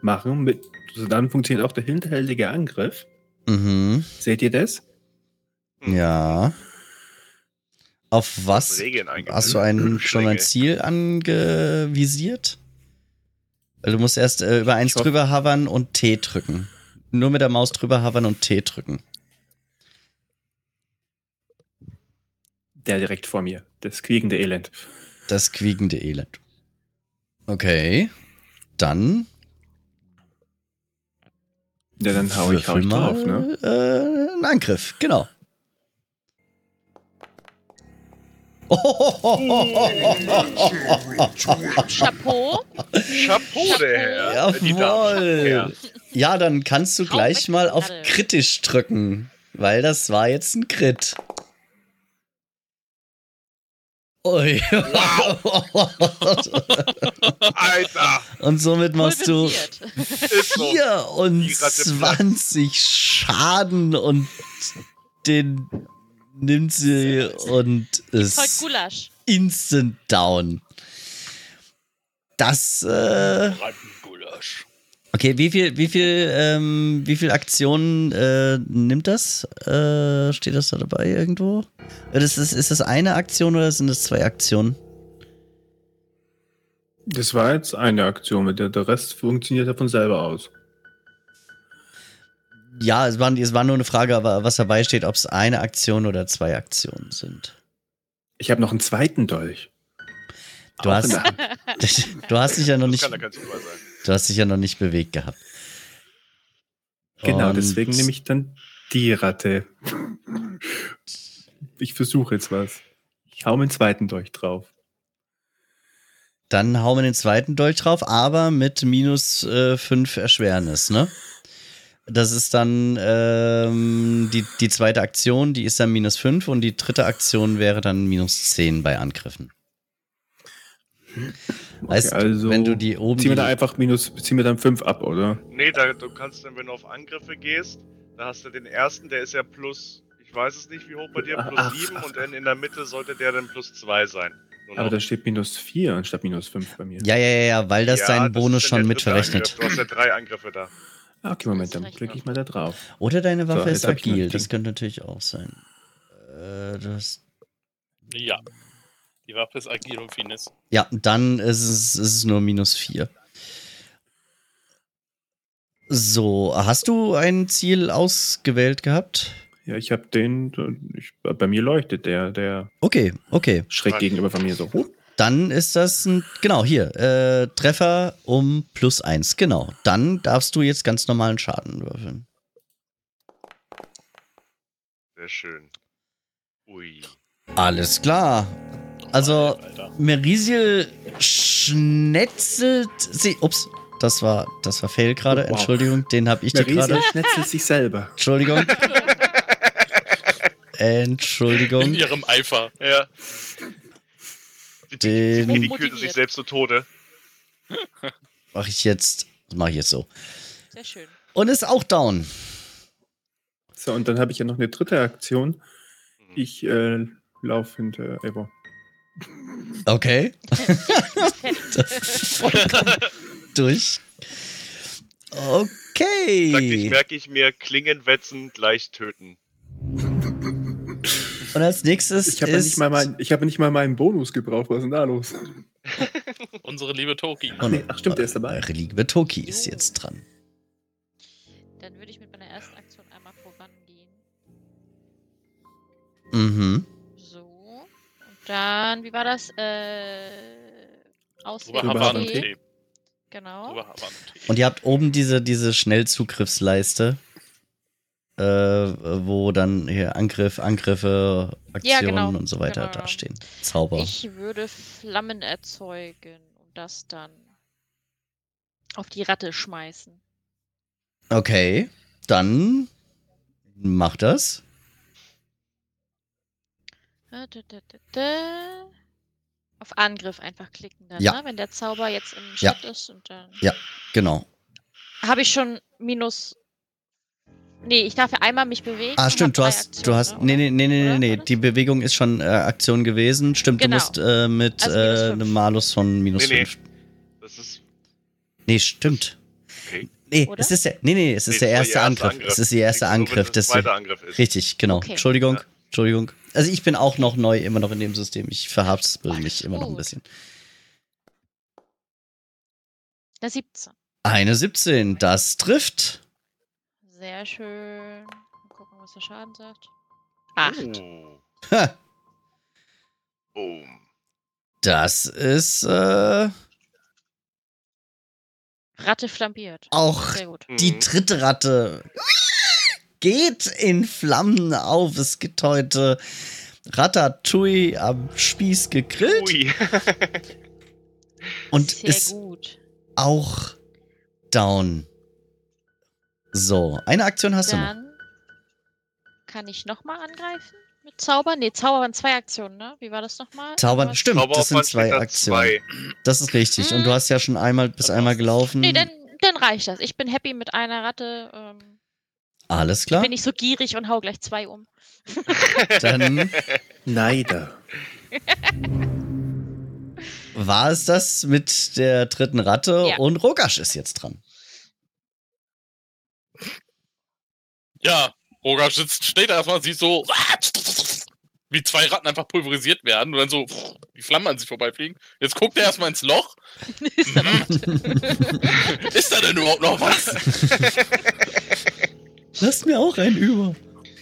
machen. 0.00 0.42
Mit, 0.42 0.64
also 0.94 1.08
dann 1.08 1.30
funktioniert 1.30 1.66
auch 1.66 1.72
der 1.72 1.84
hinterhältige 1.84 2.50
Angriff. 2.50 3.06
Mhm. 3.48 4.04
Seht 4.18 4.42
ihr 4.42 4.50
das? 4.50 4.82
Ja. 5.84 6.52
Auf 8.10 8.46
was 8.46 8.80
hast 9.28 9.54
du 9.54 9.58
ein, 9.58 9.98
schon 9.98 10.26
ein. 10.26 10.38
Ziel 10.38 10.80
angevisiert? 10.80 12.58
Du 13.82 13.98
musst 13.98 14.16
erst 14.16 14.42
äh, 14.42 14.60
über 14.60 14.74
eins 14.74 14.94
drüber 14.94 15.30
hovern 15.30 15.68
und 15.68 15.92
T 15.94 16.16
drücken. 16.16 16.68
Nur 17.10 17.30
mit 17.30 17.40
der 17.40 17.48
Maus 17.48 17.72
drüber 17.72 18.02
hovern 18.04 18.26
und 18.26 18.40
T 18.40 18.60
drücken. 18.60 19.00
Der 22.74 22.98
direkt 22.98 23.26
vor 23.26 23.42
mir. 23.42 23.64
Das 23.80 24.02
quiekende 24.02 24.38
Elend. 24.38 24.70
Das 25.28 25.52
quiekende 25.52 25.98
Elend. 25.98 26.40
Okay. 27.46 28.10
Dann 28.76 29.26
Ja, 32.00 32.12
dann 32.12 32.34
hau 32.36 32.52
ich, 32.52 32.68
hau 32.68 32.76
ich 32.76 32.84
mal 32.86 33.12
drauf, 33.12 33.24
ne? 33.24 33.58
äh, 33.62 34.32
einen 34.34 34.44
Angriff, 34.44 34.94
genau. 34.98 35.28
Chapeau. 41.88 42.64
Chapeau, 43.26 43.78
der 43.78 43.98
Herr. 43.98 44.56
Jawohl. 44.62 45.76
Ja, 46.12 46.38
dann 46.38 46.64
kannst 46.64 46.98
du 46.98 47.06
gleich 47.06 47.48
mal 47.48 47.68
auf 47.70 47.90
kritisch 48.04 48.60
drücken, 48.62 49.30
weil 49.52 49.82
das 49.82 50.10
war 50.10 50.28
jetzt 50.28 50.54
ein 50.56 50.68
Crit. 50.68 51.14
Ui. 54.26 54.60
Alter, 57.54 58.20
Und 58.40 58.58
somit 58.58 58.96
machst 58.96 59.28
du 59.28 59.48
Pulverisiert. 59.48 59.80
ist 60.32 60.54
so. 60.54 60.72
Die 60.72 60.78
Ratte 60.78 61.84
24 61.84 62.74
Schaden 62.74 63.94
und 63.94 64.26
den 65.28 65.68
nimmt 66.40 66.72
sie 66.72 67.28
und 67.48 67.86
Voll 68.10 68.20
ist 68.20 68.58
Gulasch. 68.60 69.10
instant 69.26 69.96
down. 70.08 70.60
Das, 72.36 72.82
äh, 72.82 73.50
okay, 75.14 75.38
wie 75.38 75.50
viel, 75.50 75.76
wie 75.78 75.88
viel, 75.88 76.28
ähm, 76.32 77.02
wie 77.06 77.16
viel 77.16 77.30
Aktionen 77.30 78.12
äh, 78.12 78.58
nimmt 78.68 79.06
das? 79.06 79.44
Äh, 79.66 80.32
steht 80.34 80.54
das 80.54 80.68
da 80.68 80.76
dabei 80.76 81.06
irgendwo? 81.06 81.64
Äh, 82.12 82.20
Das 82.20 82.36
ist, 82.36 82.52
ist 82.52 82.70
das 82.70 82.82
eine 82.82 83.14
Aktion 83.14 83.56
oder 83.56 83.72
sind 83.72 83.86
das 83.86 84.02
zwei 84.02 84.24
Aktionen? 84.24 84.76
Das 87.06 87.32
war 87.34 87.54
jetzt 87.54 87.74
eine 87.74 88.04
Aktion, 88.04 88.44
mit 88.44 88.58
der 88.58 88.68
der 88.68 88.86
Rest 88.88 89.14
funktioniert 89.14 89.68
ja 89.68 89.74
von 89.74 89.88
selber 89.88 90.22
aus. 90.22 90.50
Ja, 92.80 93.08
es 93.08 93.18
war, 93.18 93.32
es 93.32 93.52
war 93.52 93.64
nur 93.64 93.74
eine 93.74 93.84
Frage, 93.84 94.16
aber 94.16 94.44
was 94.44 94.56
dabei 94.56 94.84
steht, 94.84 95.04
ob 95.04 95.14
es 95.14 95.26
eine 95.26 95.60
Aktion 95.60 96.06
oder 96.06 96.26
zwei 96.26 96.56
Aktionen 96.56 97.10
sind. 97.10 97.62
Ich 98.38 98.50
habe 98.50 98.60
noch 98.60 98.70
einen 98.70 98.80
zweiten 98.80 99.26
Dolch. 99.26 99.70
Du 100.82 100.90
Auch 100.90 100.94
hast, 100.94 101.12
du 102.28 102.38
hast 102.38 102.58
dich 102.58 102.66
ja 102.66 102.76
noch 102.76 102.90
Das 102.90 103.10
nicht, 103.10 103.10
du 104.04 104.12
hast 104.12 104.28
dich 104.28 104.36
ja 104.36 104.44
noch 104.44 104.58
nicht 104.58 104.78
bewegt 104.78 105.12
gehabt. 105.12 105.38
Genau, 107.22 107.50
Und 107.50 107.56
deswegen 107.56 107.92
nehme 107.92 108.10
ich 108.10 108.24
dann 108.24 108.56
die 108.92 109.12
Ratte. 109.12 109.66
Ich 111.78 111.94
versuche 111.94 112.34
jetzt 112.34 112.52
was. 112.52 112.80
Ich 113.34 113.46
hau 113.46 113.56
mir 113.56 113.64
einen 113.64 113.70
zweiten 113.70 114.06
Dolch 114.08 114.32
drauf. 114.32 114.72
Dann 116.48 116.80
hauen 116.80 116.98
wir 116.98 117.02
den 117.02 117.14
zweiten 117.14 117.56
Dolch 117.56 117.76
drauf, 117.76 118.06
aber 118.06 118.50
mit 118.50 118.84
minus 118.84 119.42
äh, 119.44 119.76
fünf 119.76 120.16
Erschwernis, 120.16 120.90
ne? 120.90 121.08
Das 122.08 122.30
ist 122.30 122.54
dann 122.54 122.96
ähm, 123.00 124.30
die, 124.32 124.44
die 124.60 124.68
zweite 124.68 125.00
Aktion, 125.00 125.52
die 125.54 125.64
ist 125.64 125.80
dann 125.80 125.90
minus 125.90 126.16
fünf 126.16 126.46
und 126.46 126.60
die 126.60 126.76
dritte 126.76 127.04
Aktion 127.04 127.58
wäre 127.58 127.80
dann 127.80 128.06
minus 128.06 128.50
zehn 128.50 128.84
bei 128.84 128.98
Angriffen. 128.98 129.50
Heißt, 131.88 132.12
also 132.12 132.50
wenn 132.50 132.64
du 132.64 132.76
die 132.76 132.96
oben. 132.96 133.18
Zieh 133.18 133.28
mir 133.28 133.34
da 133.36 133.46
einfach 133.46 133.76
minus, 133.76 134.12
zieh 134.14 134.34
mir 134.34 134.44
dann 134.44 134.58
fünf 134.58 134.82
ab, 134.82 135.02
oder? 135.02 135.38
Nee, 135.50 135.72
da, 135.72 135.92
du 135.92 136.08
kannst 136.10 136.44
dann, 136.44 136.56
wenn 136.56 136.66
du 136.66 136.72
auf 136.72 136.84
Angriffe 136.84 137.36
gehst, 137.36 137.80
da 138.16 138.26
hast 138.26 138.44
du 138.44 138.50
den 138.50 138.66
ersten, 138.66 139.08
der 139.08 139.22
ist 139.22 139.32
ja 139.34 139.42
plus, 139.42 140.02
ich 140.22 140.34
weiß 140.34 140.56
es 140.56 140.70
nicht, 140.70 140.88
wie 140.88 140.94
hoch 140.94 141.08
bei 141.12 141.22
dir, 141.22 141.36
plus 141.36 141.58
Ach, 141.58 141.74
7 141.74 141.96
ach. 141.96 142.04
und 142.04 142.16
dann 142.16 142.32
in 142.32 142.44
der 142.44 142.54
Mitte 142.54 142.86
sollte 142.86 143.16
der 143.16 143.32
dann 143.32 143.48
plus 143.48 143.72
2 143.74 144.06
sein. 144.06 144.32
Nur 144.68 144.78
Aber 144.78 144.90
da 144.90 145.00
steht 145.00 145.24
minus 145.24 145.56
vier 145.56 145.94
anstatt 145.94 146.24
minus 146.24 146.48
fünf 146.48 146.76
bei 146.76 146.84
mir. 146.84 147.00
ja, 147.04 147.16
ja, 147.16 147.26
ja, 147.28 147.42
ja, 147.46 147.70
weil 147.70 147.86
das 147.86 148.00
Ja, 148.00 148.06
deinen 148.08 148.32
das 148.32 148.42
Bonus 148.42 148.62
schon 148.64 148.78
der 148.78 148.86
mit 148.86 148.98
dritte 148.98 149.10
verrechnet. 149.10 149.42
Angriff. 149.42 149.54
Du 149.56 149.62
hast 149.64 149.76
ja 149.78 149.84
drei 149.84 150.12
Angriffe 150.12 150.50
da. 150.52 150.68
Ah, 151.22 151.32
okay, 151.32 151.48
Moment, 151.48 151.74
dann 151.74 151.84
klicke 151.84 152.14
ich 152.16 152.24
mal 152.24 152.34
da 152.34 152.44
drauf. 152.44 152.76
Oder 152.98 153.20
deine 153.20 153.48
Waffe 153.48 153.64
So, 153.64 153.68
ist 153.70 153.84
agil, 153.86 154.28
das 154.28 154.48
könnte 154.48 154.70
natürlich 154.70 155.02
auch 155.02 155.20
sein. 155.20 155.56
Äh, 156.36 156.78
das, 156.78 157.24
Ja. 158.14 158.40
Die 159.28 159.34
Waffe 159.34 159.58
ist 159.58 159.68
agil 159.68 159.98
und 159.98 160.14
Finesse. 160.14 160.50
ja, 160.70 160.86
dann 160.92 161.40
ist 161.40 161.62
es, 161.64 161.96
ist 161.96 162.14
es 162.16 162.24
nur 162.24 162.40
minus 162.40 162.74
vier. 162.76 163.08
So, 165.88 166.52
hast 166.56 166.88
du 166.88 167.14
ein 167.14 167.48
Ziel 167.48 167.90
ausgewählt 167.90 168.82
gehabt? 168.82 169.32
Ja, 169.66 169.76
ich 169.76 169.90
habe 169.92 170.06
den, 170.06 170.52
ich, 170.96 171.12
bei 171.22 171.46
mir 171.46 171.62
leuchtet 171.62 172.06
der, 172.06 172.30
der 172.30 172.70
Okay, 172.80 173.12
okay. 173.30 173.64
schräg 173.68 173.98
gegenüber 173.98 174.30
von 174.30 174.42
mir 174.42 174.54
so. 174.54 174.72
Huh. 174.72 174.86
Dann 175.16 175.50
ist 175.50 175.76
das 175.76 176.04
ein, 176.04 176.24
genau, 176.42 176.64
hier, 176.64 176.94
äh, 176.96 177.48
Treffer 177.56 178.16
um 178.24 178.66
plus 178.74 179.00
eins, 179.00 179.36
genau. 179.36 179.72
Dann 179.82 180.22
darfst 180.22 180.54
du 180.54 180.62
jetzt 180.62 180.84
ganz 180.84 181.08
normalen 181.08 181.38
Schaden 181.38 181.80
würfeln. 181.80 182.26
Sehr 185.16 185.28
schön. 185.28 185.70
Ui. 186.68 187.02
Alles 187.54 188.02
klar. 188.02 188.46
Also. 189.12 189.58
Merisiel 189.98 190.88
schnetzelt 191.18 192.90
sie. 192.98 193.36
Ups, 193.40 193.66
das 194.00 194.20
war, 194.20 194.46
das 194.62 194.82
war 194.82 194.90
Fail 194.90 195.14
gerade. 195.14 195.44
Wow. 195.44 195.50
Entschuldigung, 195.50 196.06
den 196.08 196.28
habe 196.28 196.44
ich 196.44 196.52
dir 196.52 196.64
gerade. 196.64 197.00
schnetzelt 197.10 197.48
sich 197.48 197.64
selber. 197.64 198.08
Entschuldigung. 198.10 198.66
In 200.78 201.12
Entschuldigung. 201.12 201.94
ihrem 201.94 202.22
Eifer. 202.26 202.70
Ja. 202.80 203.06
Die, 204.92 204.98
Den- 204.98 205.48
die, 205.60 205.68
kühlte 205.68 205.96
sich 205.96 206.12
selbst 206.12 206.34
zu 206.34 206.42
Tode. 206.42 206.86
Mache 208.54 208.68
ich 208.68 208.84
jetzt. 208.84 209.26
Mache 209.54 209.70
ich 209.70 209.76
jetzt 209.76 209.88
so. 209.90 210.06
Sehr 210.70 210.84
schön. 210.84 211.08
Und 211.34 211.48
ist 211.48 211.66
auch 211.66 211.82
down. 211.84 212.26
So, 213.74 213.92
und 213.92 214.08
dann 214.08 214.18
habe 214.18 214.32
ich 214.32 214.38
ja 214.38 214.44
noch 214.44 214.54
eine 214.56 214.68
dritte 214.68 215.00
Aktion. 215.00 215.60
Ich 216.34 216.64
äh, 216.64 217.06
laufe 217.42 217.76
hinter 217.76 218.22
Evo. 218.24 218.48
Okay. 219.86 220.32
Vollkommen 222.38 222.94
durch. 223.54 224.00
Ich, 225.32 225.36
Okay. 225.38 226.88
merke 226.90 227.14
ich 227.14 227.28
mir, 227.28 227.52
Klingen 227.52 228.06
wetzen, 228.06 228.50
gleich 228.52 228.90
töten. 228.90 229.36
Und 231.56 231.62
als 231.62 231.84
nächstes 231.84 232.28
Ich 232.28 232.42
habe 232.42 232.52
ja 232.52 232.58
nicht 232.58 232.76
mal 232.76 232.90
mein, 232.90 233.14
ich 233.18 233.32
habe 233.32 233.46
nicht 233.46 233.58
mal 233.58 233.70
meinen 233.70 233.96
Bonus 233.96 234.34
gebraucht. 234.34 234.68
Was 234.68 234.78
ist 234.78 234.82
denn 234.82 234.90
da 234.90 235.04
los? 235.04 235.34
Unsere 236.62 236.92
liebe 236.92 237.16
Toki. 237.16 237.50
Oh, 237.62 237.68
nee, 237.68 237.82
ach 237.88 237.98
stimmt, 237.98 238.18
der 238.18 238.26
ist 238.26 238.36
dabei. 238.36 238.56
Eure 238.56 238.74
liebe 238.74 239.06
Toki 239.06 239.40
ist 239.40 239.64
jetzt 239.64 239.94
dran. 239.94 240.20
Dann 241.80 241.94
würde 241.98 242.10
ich 242.10 242.20
mit 242.20 242.30
meiner 242.30 242.44
ersten 242.44 242.76
Aktion 242.76 243.06
einmal 243.10 243.32
vorangehen. 243.42 244.08
Mhm. 246.32 246.84
So. 247.16 247.38
Und 247.38 248.48
dann, 248.48 249.02
wie 249.02 249.12
war 249.14 249.24
das? 249.24 249.48
Äh. 249.56 250.28
Auswählen. 251.42 252.56
Genau. 253.30 253.82
Und 254.48 254.58
ihr 254.58 254.66
habt 254.66 254.84
oben 254.84 255.10
diese, 255.10 255.40
diese 255.40 255.72
Schnellzugriffsleiste, 255.72 257.16
äh, 258.38 258.42
wo 259.26 259.50
dann 259.52 259.88
hier 259.88 260.14
Angriff, 260.16 260.58
Angriffe, 260.58 261.56
Aktionen 261.72 262.06
genau. 262.06 262.28
und 262.28 262.46
so 262.48 262.58
weiter 262.60 262.82
Genau, 262.88 263.00
dastehen. 263.02 263.34
Zauber. 263.62 263.98
Ich 263.98 264.34
würde 264.34 264.68
Flammen 264.68 265.42
erzeugen 265.42 266.40
und 266.60 266.76
das 266.76 267.06
dann 267.08 267.30
auf 268.96 269.08
die 269.08 269.22
Ratte 269.22 269.52
schmeißen. 269.52 270.20
Okay, 271.30 271.88
dann 272.26 272.88
mach 273.74 274.16
das. 274.16 274.62
Äh. 278.14 278.84
Auf 279.78 279.98
Angriff 279.98 280.40
einfach 280.40 280.72
klicken 280.72 281.06
dann, 281.08 281.22
Ja. 281.22 281.32
ne? 281.34 281.44
wenn 281.44 281.56
der 281.56 281.70
Zauber 281.70 282.08
jetzt 282.08 282.32
im 282.32 282.44
Ja. 282.60 282.72
Chat 282.72 282.84
ist 282.84 283.10
und 283.10 283.28
dann 283.28 283.50
Genau. 284.14 284.46
habe 285.22 285.42
ich 285.42 285.52
schon 285.52 285.80
minus. 285.98 286.56
Nee, 287.86 288.00
ich 288.02 288.14
darf 288.14 288.32
ja 288.32 288.38
einmal 288.40 288.66
mich 288.66 288.82
bewegen. 288.82 289.14
Ah, 289.16 289.30
stimmt, 289.30 289.56
du 289.58 289.64
hast, 289.64 290.06
du 290.06 290.12
Aktionen, 290.14 290.18
hast, 290.18 290.42
ne, 290.42 290.56
nee, 290.56 290.70
nee, 290.70 290.88
nee, 290.88 291.02
nee, 291.12 291.18
nee, 291.18 291.36
das? 291.36 291.44
die 291.44 291.56
Bewegung 291.56 292.02
ist 292.02 292.14
schon 292.14 292.40
äh, 292.40 292.44
Aktion 292.44 293.04
gewesen. 293.04 293.54
Stimmt, 293.54 293.80
Genau. 293.80 293.96
du 293.98 294.02
musst 294.04 294.18
äh, 294.18 294.48
mit 294.48 294.82
Also 294.82 294.98
äh, 294.98 295.32
einem 295.32 295.52
Malus 295.52 295.92
von 295.92 296.20
minus 296.20 296.48
Nee, 296.48 296.54
nee. 296.60 296.64
5. 296.66 296.78
Das 297.40 297.58
ist. 297.58 297.80
Nee, 298.66 298.78
stimmt. 298.80 299.38
Okay. 299.86 300.08
Nee, 300.32 300.46
Oder? 300.48 300.60
es 300.60 300.70
ist 300.72 300.84
der, 300.84 300.98
nee, 301.02 301.14
nee, 301.14 301.34
es 301.34 301.46
ist 301.46 301.54
Nee, 301.60 301.66
der 301.68 301.70
erste 301.70 301.94
ihr 301.98 302.02
Angriff. 302.02 302.32
erster 302.34 302.48
Es 302.48 302.58
ist 302.58 302.72
der 302.72 302.80
erste 302.80 303.04
Nur 303.04 303.12
wenn 303.14 303.20
Angriff. 303.20 303.46
es 303.46 303.52
Das 303.52 303.66
der 303.68 303.74
zweite 303.74 303.92
Angriff 303.92 304.22
ist. 304.24 304.38
Richtig, 304.38 304.78
genau. 304.78 304.96
Okay. 304.96 305.10
Entschuldigung, 305.12 305.54
Ja. 305.56 305.64
Entschuldigung. 305.86 306.32
Also 306.54 306.70
ich 306.72 306.82
bin 306.82 306.96
auch 306.96 307.18
noch 307.18 307.36
neu, 307.36 307.58
immer 307.58 307.78
noch 307.80 307.92
in 307.92 308.00
dem 308.00 308.14
System. 308.16 308.46
Ich 308.50 308.68
verhabspel 308.68 309.30
Alles 309.30 309.44
mich 309.44 309.64
immer 309.64 309.78
noch 309.78 309.88
ein 309.88 309.96
bisschen. 309.96 310.22
Der 313.42 313.50
17. 313.50 313.92
Eine 314.24 314.54
17, 314.56 315.18
das 315.18 315.56
trifft. 315.56 316.22
Sehr 317.18 317.46
schön. 317.46 318.24
Mal 318.24 318.68
gucken, 318.68 318.98
was 318.98 319.12
der 319.14 319.20
Schaden 319.20 319.54
sagt. 319.54 319.86
Acht. 320.56 321.02
Ha, 321.70 321.96
boom. 323.54 324.00
das 324.82 325.26
ist 325.26 325.82
äh, 325.84 326.48
Ratte 328.98 329.28
flambiert. 329.28 329.86
auch 329.90 330.22
Sehr 330.30 330.46
gut. 330.46 330.66
die 330.80 330.92
Mhm. 330.92 331.00
dritte 331.00 331.40
Ratte. 331.42 332.04
Geht 333.20 333.66
in 333.66 334.04
Flammen 334.04 334.72
auf. 334.74 335.16
Es 335.18 335.38
gibt 335.38 335.62
heute 335.62 336.18
Ratatouille 336.92 338.00
am 338.00 338.28
Spieß 338.36 338.90
gegrillt 338.90 339.48
Ui. 339.48 339.72
und 341.70 341.90
Sehr 341.90 342.10
ist 342.10 342.30
gut. 342.30 342.78
auch 343.16 343.74
down. 344.50 345.06
So, 346.58 346.98
eine 347.04 347.24
Aktion 347.24 347.54
hast 347.54 347.72
du 347.72 347.76
noch. 347.76 347.84
Dann 347.86 348.06
kann 349.46 349.68
ich 349.68 349.84
nochmal 349.84 350.18
angreifen 350.26 350.74
mit 351.04 351.20
Zauber? 351.20 351.54
Nee, 351.54 351.70
Zauber 351.72 352.00
waren 352.00 352.14
zwei 352.14 352.34
Aktionen, 352.34 352.78
ne? 352.78 352.94
Wie 352.98 353.10
war 353.10 353.20
das 353.20 353.38
nochmal? 353.38 353.76
Zaubern, 353.76 354.14
stimmt, 354.16 354.40
das 354.56 354.68
sind 354.68 354.84
zwei 354.86 355.12
Aktionen. 355.12 355.58
zwei. 355.58 355.82
Das 356.24 356.40
ist 356.40 356.54
richtig. 356.54 356.92
Und 356.92 357.04
du 357.04 357.10
Mhm. 357.10 357.14
hast 357.14 357.28
ja 357.28 357.38
schon 357.38 357.58
einmal 357.58 357.90
bis 357.90 358.06
Dann 358.06 358.16
einmal 358.16 358.36
gelaufen. 358.36 358.80
Nee, 358.80 358.92
dann, 358.94 359.10
dann 359.42 359.56
reicht 359.58 359.86
das. 359.88 360.00
Ich 360.00 360.16
bin 360.16 360.28
happy 360.28 360.54
mit 360.54 360.72
einer 360.72 361.04
Ratte. 361.04 361.50
Ähm, 361.52 361.98
Alles 362.68 363.04
klar. 363.04 363.20
Bin 363.22 363.32
ich 363.32 363.42
so 363.42 363.52
gierig 363.52 363.96
und 363.96 364.08
hau 364.08 364.20
gleich 364.22 364.40
zwei 364.40 364.66
um. 364.66 364.86
Dann 366.00 366.50
Neider. 367.04 367.76
war 370.54 370.90
es 370.90 371.04
das 371.04 371.42
mit 371.44 371.96
der 371.98 372.26
dritten 372.26 372.60
Ratte 372.60 373.08
Ja. 373.10 373.16
und 373.18 373.36
Rogasch 373.36 373.78
ist 373.78 373.94
jetzt 373.94 374.14
dran. 374.14 374.40
Ja, 378.06 378.32
Roger 378.64 378.90
sitzt, 378.90 379.24
steht 379.24 379.50
da 379.50 379.56
erstmal, 379.56 379.82
sieht 379.82 379.98
so, 379.98 380.24
wie 381.70 381.82
zwei 381.82 382.06
Ratten 382.06 382.26
einfach 382.28 382.46
pulverisiert 382.48 383.02
werden 383.04 383.34
und 383.34 383.40
dann 383.40 383.48
so 383.48 383.66
die 384.16 384.22
Flammen 384.22 384.46
an 384.46 384.58
sich 384.58 384.68
vorbeifliegen. 384.68 385.16
Jetzt 385.40 385.56
guckt 385.56 385.76
er 385.76 385.84
erstmal 385.84 386.08
ins 386.08 386.22
Loch. 386.22 386.56
Ist 387.16 387.36
aber- 387.36 387.50
Mhm. 387.50 389.08
Ist 389.14 389.32
da 389.32 389.40
denn 389.40 389.56
überhaupt 389.56 389.82
noch 389.82 390.00
was? 390.00 390.26
Lass 392.60 392.84
mir 392.84 392.98
auch 392.98 393.18
einen 393.18 393.36
über. 393.36 393.74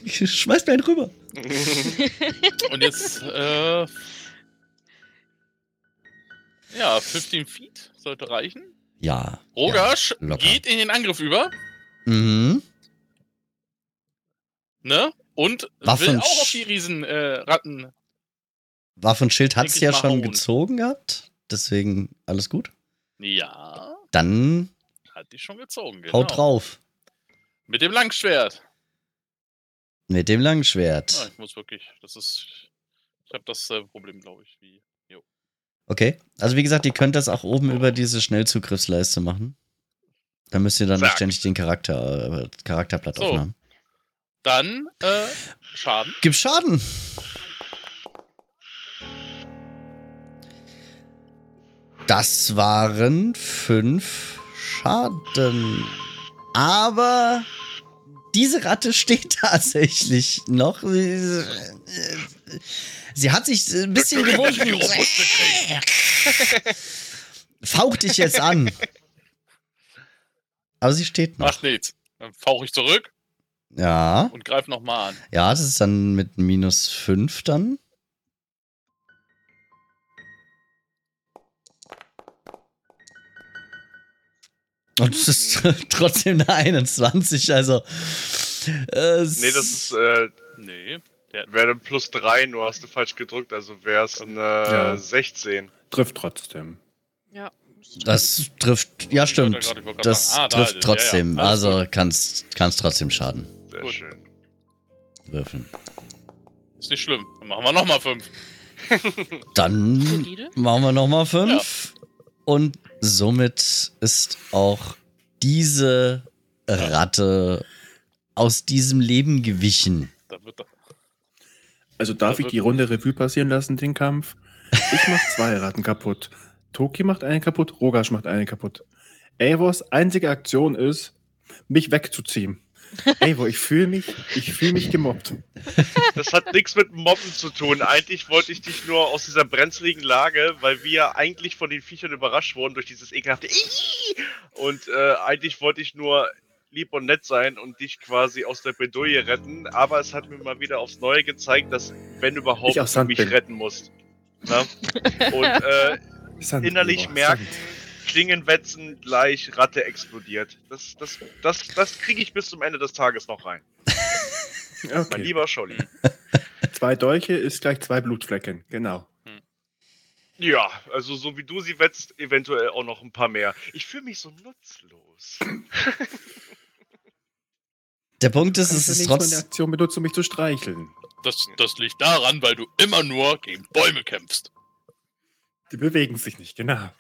Ich 0.04 0.16
schmeiß 0.30 0.66
mir 0.66 0.74
einen 0.74 0.82
rüber. 0.82 1.10
Und 2.70 2.82
jetzt, 2.82 3.22
äh, 3.22 3.86
ja, 6.78 7.00
15 7.00 7.46
Feet 7.46 7.90
sollte 7.96 8.28
reichen. 8.28 8.62
Ja. 9.00 9.40
Rogasch 9.56 10.14
Ja, 10.20 10.36
geht 10.36 10.66
in 10.66 10.78
den 10.78 10.90
Angriff 10.90 11.20
über, 11.20 11.50
Mhm. 12.06 12.62
Ne? 14.84 15.12
Und 15.34 15.68
Waffen- 15.80 16.06
will 16.14 16.18
auch 16.20 16.42
auf 16.42 16.50
die 16.52 16.62
Riesen 16.62 17.02
äh. 17.02 17.44
Waffenschild 18.96 19.56
Denk 19.56 19.74
ich 19.74 19.80
ja 19.80 19.92
schon 19.92 20.22
gezogen 20.22 20.76
gehabt. 20.76 21.32
Deswegen 21.50 22.14
alles 22.26 22.48
gut. 22.48 22.70
Ja, 23.18 23.96
Dann 24.12 24.70
hat 25.14 25.32
die 25.32 25.38
schon 25.38 25.56
gezogen, 25.58 26.02
genau. 26.02 26.12
haut 26.14 26.36
drauf. 26.36 26.80
Mit 27.66 27.82
dem 27.82 27.92
Langschwert. 27.92 28.62
Mit 30.08 30.28
dem 30.28 30.40
Ja, 30.40 30.50
Langschwert. 30.50 31.30
ich 31.32 31.38
muss 31.38 31.56
wirklich, 31.56 31.88
das 32.02 32.14
ist, 32.16 32.46
ich 33.26 33.32
habe 33.32 33.44
das 33.46 33.68
äh, 33.70 33.82
Problem, 33.84 34.20
glaube 34.20 34.42
ich, 34.44 34.56
wie. 34.60 34.82
Jo. 35.08 35.22
Okay. 35.86 36.18
Also 36.38 36.56
wie 36.56 36.62
gesagt, 36.62 36.84
ihr 36.86 36.92
könnt 36.92 37.14
das 37.16 37.28
auch 37.28 37.42
oben 37.42 37.70
über 37.74 37.90
diese 37.90 38.20
Schnellzugriffsleiste 38.20 39.20
machen. 39.20 39.56
Da 40.50 40.58
müsst 40.58 40.78
ihr 40.80 40.86
dann 40.86 41.00
Zack. 41.00 41.12
ständig 41.16 41.40
den 41.40 41.54
Charakter, 41.54 42.44
äh, 42.44 42.48
Charakterblatt 42.64 43.16
So. 43.16 43.38
haben. 43.38 43.54
Dann, 44.44 44.86
äh, 45.00 45.26
Schaden. 45.74 46.14
Gib 46.20 46.34
Schaden. 46.34 46.80
Das 52.06 52.54
waren 52.54 53.34
fünf 53.34 54.38
Schaden. 54.54 55.86
Aber 56.52 57.42
diese 58.34 58.62
Ratte 58.66 58.92
steht 58.92 59.32
tatsächlich 59.40 60.42
noch. 60.46 60.82
Sie, 60.82 61.42
sie 63.14 63.32
hat 63.32 63.46
sich 63.46 63.66
ein 63.72 63.94
bisschen 63.94 64.24
gewunden. 64.24 64.78
Faucht 67.64 68.02
dich 68.02 68.18
jetzt 68.18 68.38
an. 68.38 68.70
Aber 70.80 70.92
sie 70.92 71.06
steht 71.06 71.38
noch. 71.38 71.46
Macht 71.46 71.62
nichts. 71.62 71.94
Dann 72.18 72.34
fauche 72.34 72.66
ich 72.66 72.74
zurück 72.74 73.13
ja. 73.76 74.30
Und 74.32 74.44
greif 74.44 74.68
nochmal 74.68 75.10
an. 75.10 75.16
Ja, 75.32 75.50
das 75.50 75.60
ist 75.60 75.80
dann 75.80 76.14
mit 76.14 76.38
minus 76.38 76.88
5 76.88 77.42
dann. 77.42 77.78
Und 85.00 85.14
es 85.14 85.28
ist 85.28 85.62
trotzdem 85.88 86.40
eine 86.40 86.48
21, 86.48 87.52
also. 87.52 87.82
Äh, 88.92 89.24
nee, 89.24 89.50
das 89.50 89.56
ist. 89.56 89.92
Äh, 89.92 90.28
nee. 90.58 90.98
Wäre 91.48 91.66
dann 91.66 91.80
plus 91.80 92.12
3, 92.12 92.46
nur 92.46 92.66
hast 92.66 92.84
du 92.84 92.86
falsch 92.86 93.16
gedrückt, 93.16 93.52
also 93.52 93.84
wäre 93.84 94.04
es 94.04 94.20
eine 94.20 94.38
ja. 94.40 94.96
16. 94.96 95.68
Trifft 95.90 96.14
trotzdem. 96.16 96.76
Ja. 97.32 97.50
Das 98.04 98.50
trifft. 98.60 99.12
Ja, 99.12 99.26
stimmt. 99.26 99.74
Das 100.02 100.38
trifft 100.48 100.80
trotzdem. 100.80 101.40
Also 101.40 101.86
kann's, 101.90 102.44
kann's 102.54 102.76
trotzdem 102.76 103.10
schaden. 103.10 103.48
Sehr 103.74 103.82
Gut. 103.82 103.92
schön. 103.92 104.14
würfeln. 105.26 105.66
Ist 106.78 106.90
nicht 106.90 107.00
schlimm. 107.02 107.26
Dann 107.40 107.48
machen 107.48 107.64
wir 107.64 107.72
nochmal 107.72 108.00
fünf. 108.00 108.30
Dann 109.56 109.98
machen 110.54 110.82
wir 110.82 110.92
nochmal 110.92 111.26
fünf. 111.26 111.94
Und 112.44 112.78
somit 113.00 113.92
ist 114.00 114.38
auch 114.52 114.96
diese 115.42 116.22
Ratte 116.68 117.64
aus 118.36 118.64
diesem 118.64 119.00
Leben 119.00 119.42
gewichen. 119.42 120.12
Also 121.98 122.14
darf 122.14 122.38
ich 122.38 122.46
die 122.46 122.58
Runde 122.60 122.90
Revue 122.90 123.12
passieren 123.12 123.48
lassen, 123.48 123.76
den 123.76 123.94
Kampf? 123.94 124.36
Ich 124.70 125.08
mach 125.08 125.28
zwei 125.34 125.56
Ratten 125.56 125.82
kaputt. 125.82 126.30
Toki 126.72 127.02
macht 127.02 127.24
eine 127.24 127.40
kaputt, 127.40 127.80
Rogasch 127.80 128.12
macht 128.12 128.26
eine 128.26 128.44
kaputt. 128.44 128.84
Eivors 129.40 129.90
einzige 129.90 130.30
Aktion 130.30 130.76
ist, 130.76 131.14
mich 131.66 131.90
wegzuziehen. 131.90 132.60
Eivor, 133.20 133.48
ich 133.48 133.58
fühle 133.58 133.86
mich, 133.86 134.04
ich 134.34 134.52
fühle 134.52 134.74
mich 134.74 134.90
gemobbt. 134.90 135.34
Das 136.14 136.32
hat 136.32 136.52
nichts 136.52 136.76
mit 136.76 136.92
Mobben 136.92 137.32
zu 137.32 137.50
tun. 137.50 137.82
Eigentlich 137.82 138.28
wollte 138.28 138.52
ich 138.52 138.62
dich 138.62 138.86
nur 138.86 139.08
aus 139.08 139.24
dieser 139.24 139.44
brenzligen 139.44 140.02
Lage, 140.02 140.54
weil 140.60 140.84
wir 140.84 141.16
eigentlich 141.16 141.56
von 141.56 141.70
den 141.70 141.82
Viechern 141.82 142.12
überrascht 142.12 142.56
wurden 142.56 142.74
durch 142.74 142.86
dieses 142.86 143.12
ekelhafte! 143.12 143.48
Und 144.52 144.88
äh, 144.88 145.14
eigentlich 145.24 145.60
wollte 145.60 145.80
ich 145.80 145.94
nur 145.94 146.28
lieb 146.70 146.92
und 146.92 147.06
nett 147.06 147.24
sein 147.24 147.58
und 147.58 147.80
dich 147.80 148.00
quasi 148.00 148.44
aus 148.44 148.62
der 148.62 148.72
Bredouille 148.72 149.26
retten. 149.26 149.66
Aber 149.68 150.00
es 150.00 150.12
hat 150.12 150.28
mir 150.28 150.38
mal 150.38 150.60
wieder 150.60 150.78
aufs 150.78 151.00
Neue 151.00 151.24
gezeigt, 151.24 151.72
dass, 151.72 151.94
wenn 152.20 152.36
überhaupt, 152.36 152.76
du 152.76 153.04
mich 153.04 153.18
bin. 153.18 153.28
retten 153.28 153.54
musst. 153.54 153.90
Na? 154.42 154.60
Und 155.32 155.44
äh, 155.44 155.98
innerlich 156.66 157.08
merken, 157.08 157.46
Klingenwetzen 158.06 159.00
gleich 159.00 159.56
Ratte 159.56 159.84
explodiert. 159.84 160.58
Das, 160.70 160.96
das, 160.98 161.18
das, 161.42 161.66
das 161.68 161.98
kriege 161.98 162.20
ich 162.22 162.32
bis 162.32 162.46
zum 162.46 162.62
Ende 162.62 162.78
des 162.78 162.92
Tages 162.92 163.28
noch 163.28 163.44
rein. 163.44 163.62
Sand. 164.82 164.92
Mein 164.92 165.00
Okay. 165.06 165.22
lieber 165.22 165.48
Scholli. 165.48 165.78
Zwei 166.72 166.94
Dolche 166.96 167.34
ist 167.34 167.62
gleich 167.62 167.80
zwei 167.80 168.00
Blutflecken, 168.00 168.64
genau. 168.68 169.08
Ja, 170.36 170.68
also 170.92 171.14
so 171.14 171.36
wie 171.36 171.44
du 171.44 171.60
sie 171.60 171.78
wetzt, 171.78 172.18
eventuell 172.18 172.68
auch 172.70 172.82
noch 172.82 173.00
ein 173.02 173.12
paar 173.12 173.28
mehr. 173.28 173.54
Ich 173.72 173.86
fühle 173.86 174.02
mich 174.02 174.18
so 174.18 174.30
nutzlos. 174.42 175.38
Der 178.20 178.30
Punkt 178.30 178.58
ist, 178.58 178.72
es 178.72 178.86
du 178.86 178.92
ist 178.92 179.06
trotzdem. 179.06 179.38
Aktion 179.38 179.70
benutzt, 179.70 179.96
um 179.96 180.02
mich 180.02 180.12
zu 180.12 180.22
streicheln. 180.22 180.88
Das, 181.22 181.46
das 181.56 181.76
liegt 181.78 182.00
daran, 182.00 182.42
weil 182.42 182.54
du 182.56 182.66
immer 182.78 183.02
nur 183.02 183.40
gegen 183.40 183.66
Bäume 183.72 184.02
kämpfst. 184.02 184.50
Die 185.72 185.76
bewegen 185.76 186.16
sich 186.16 186.38
nicht, 186.38 186.56
genau. 186.56 186.90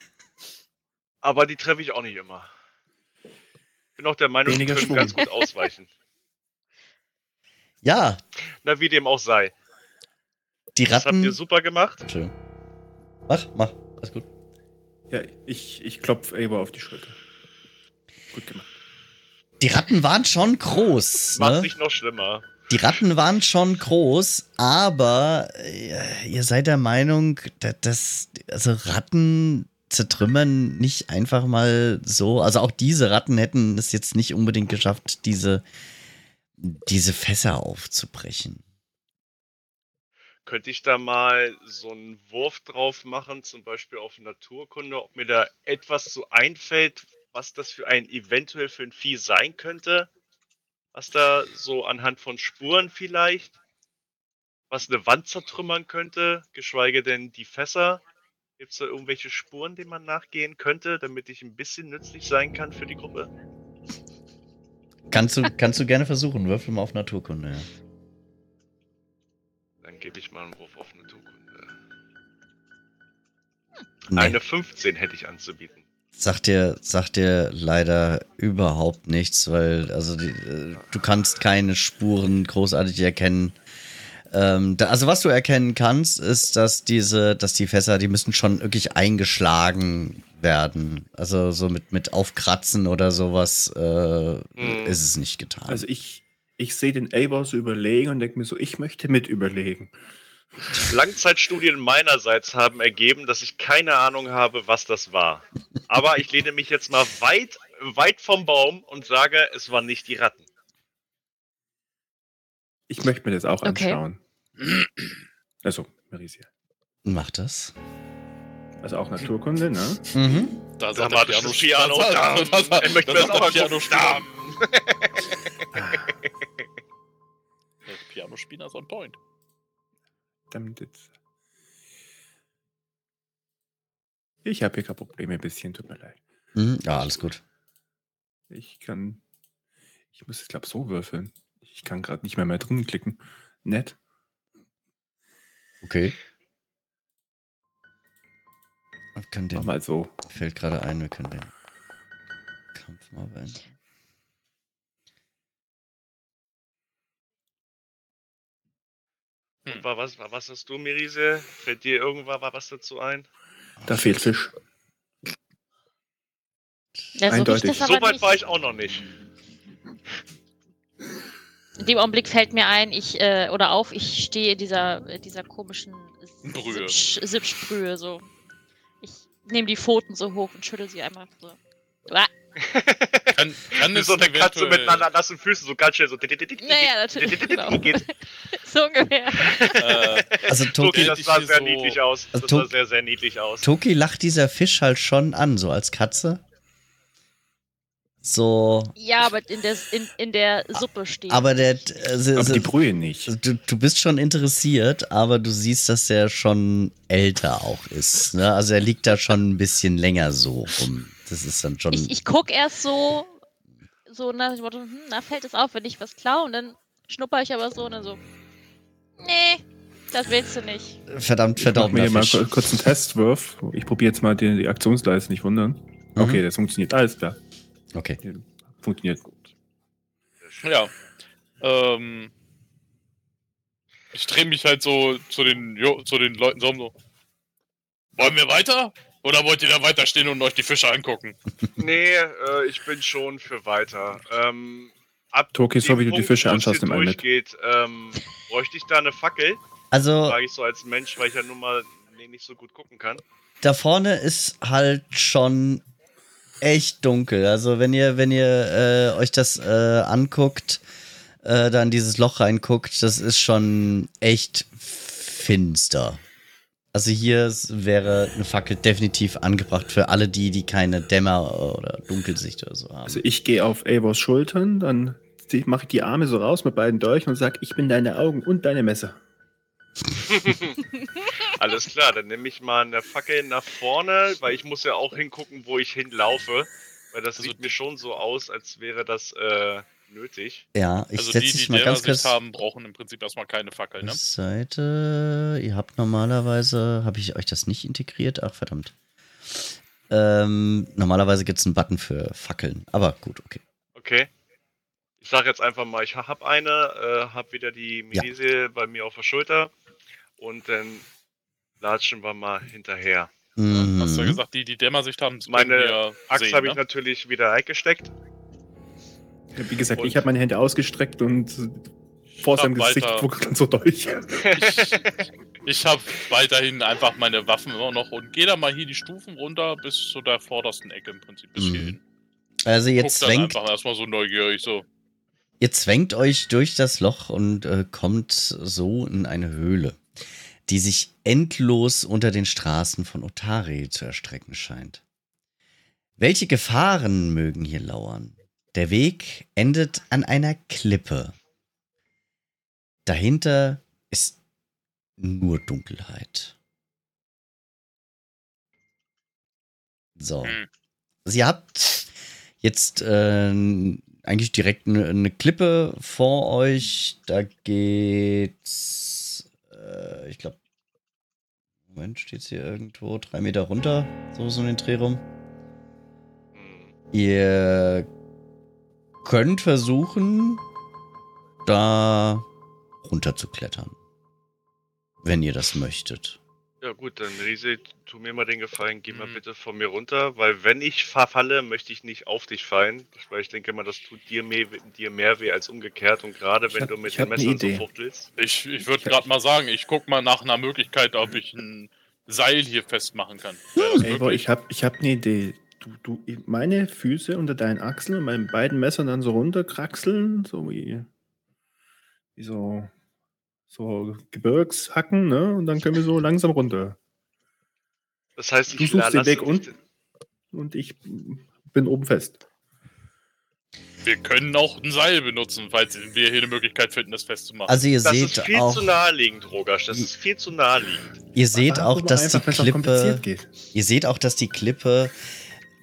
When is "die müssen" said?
87.98-88.32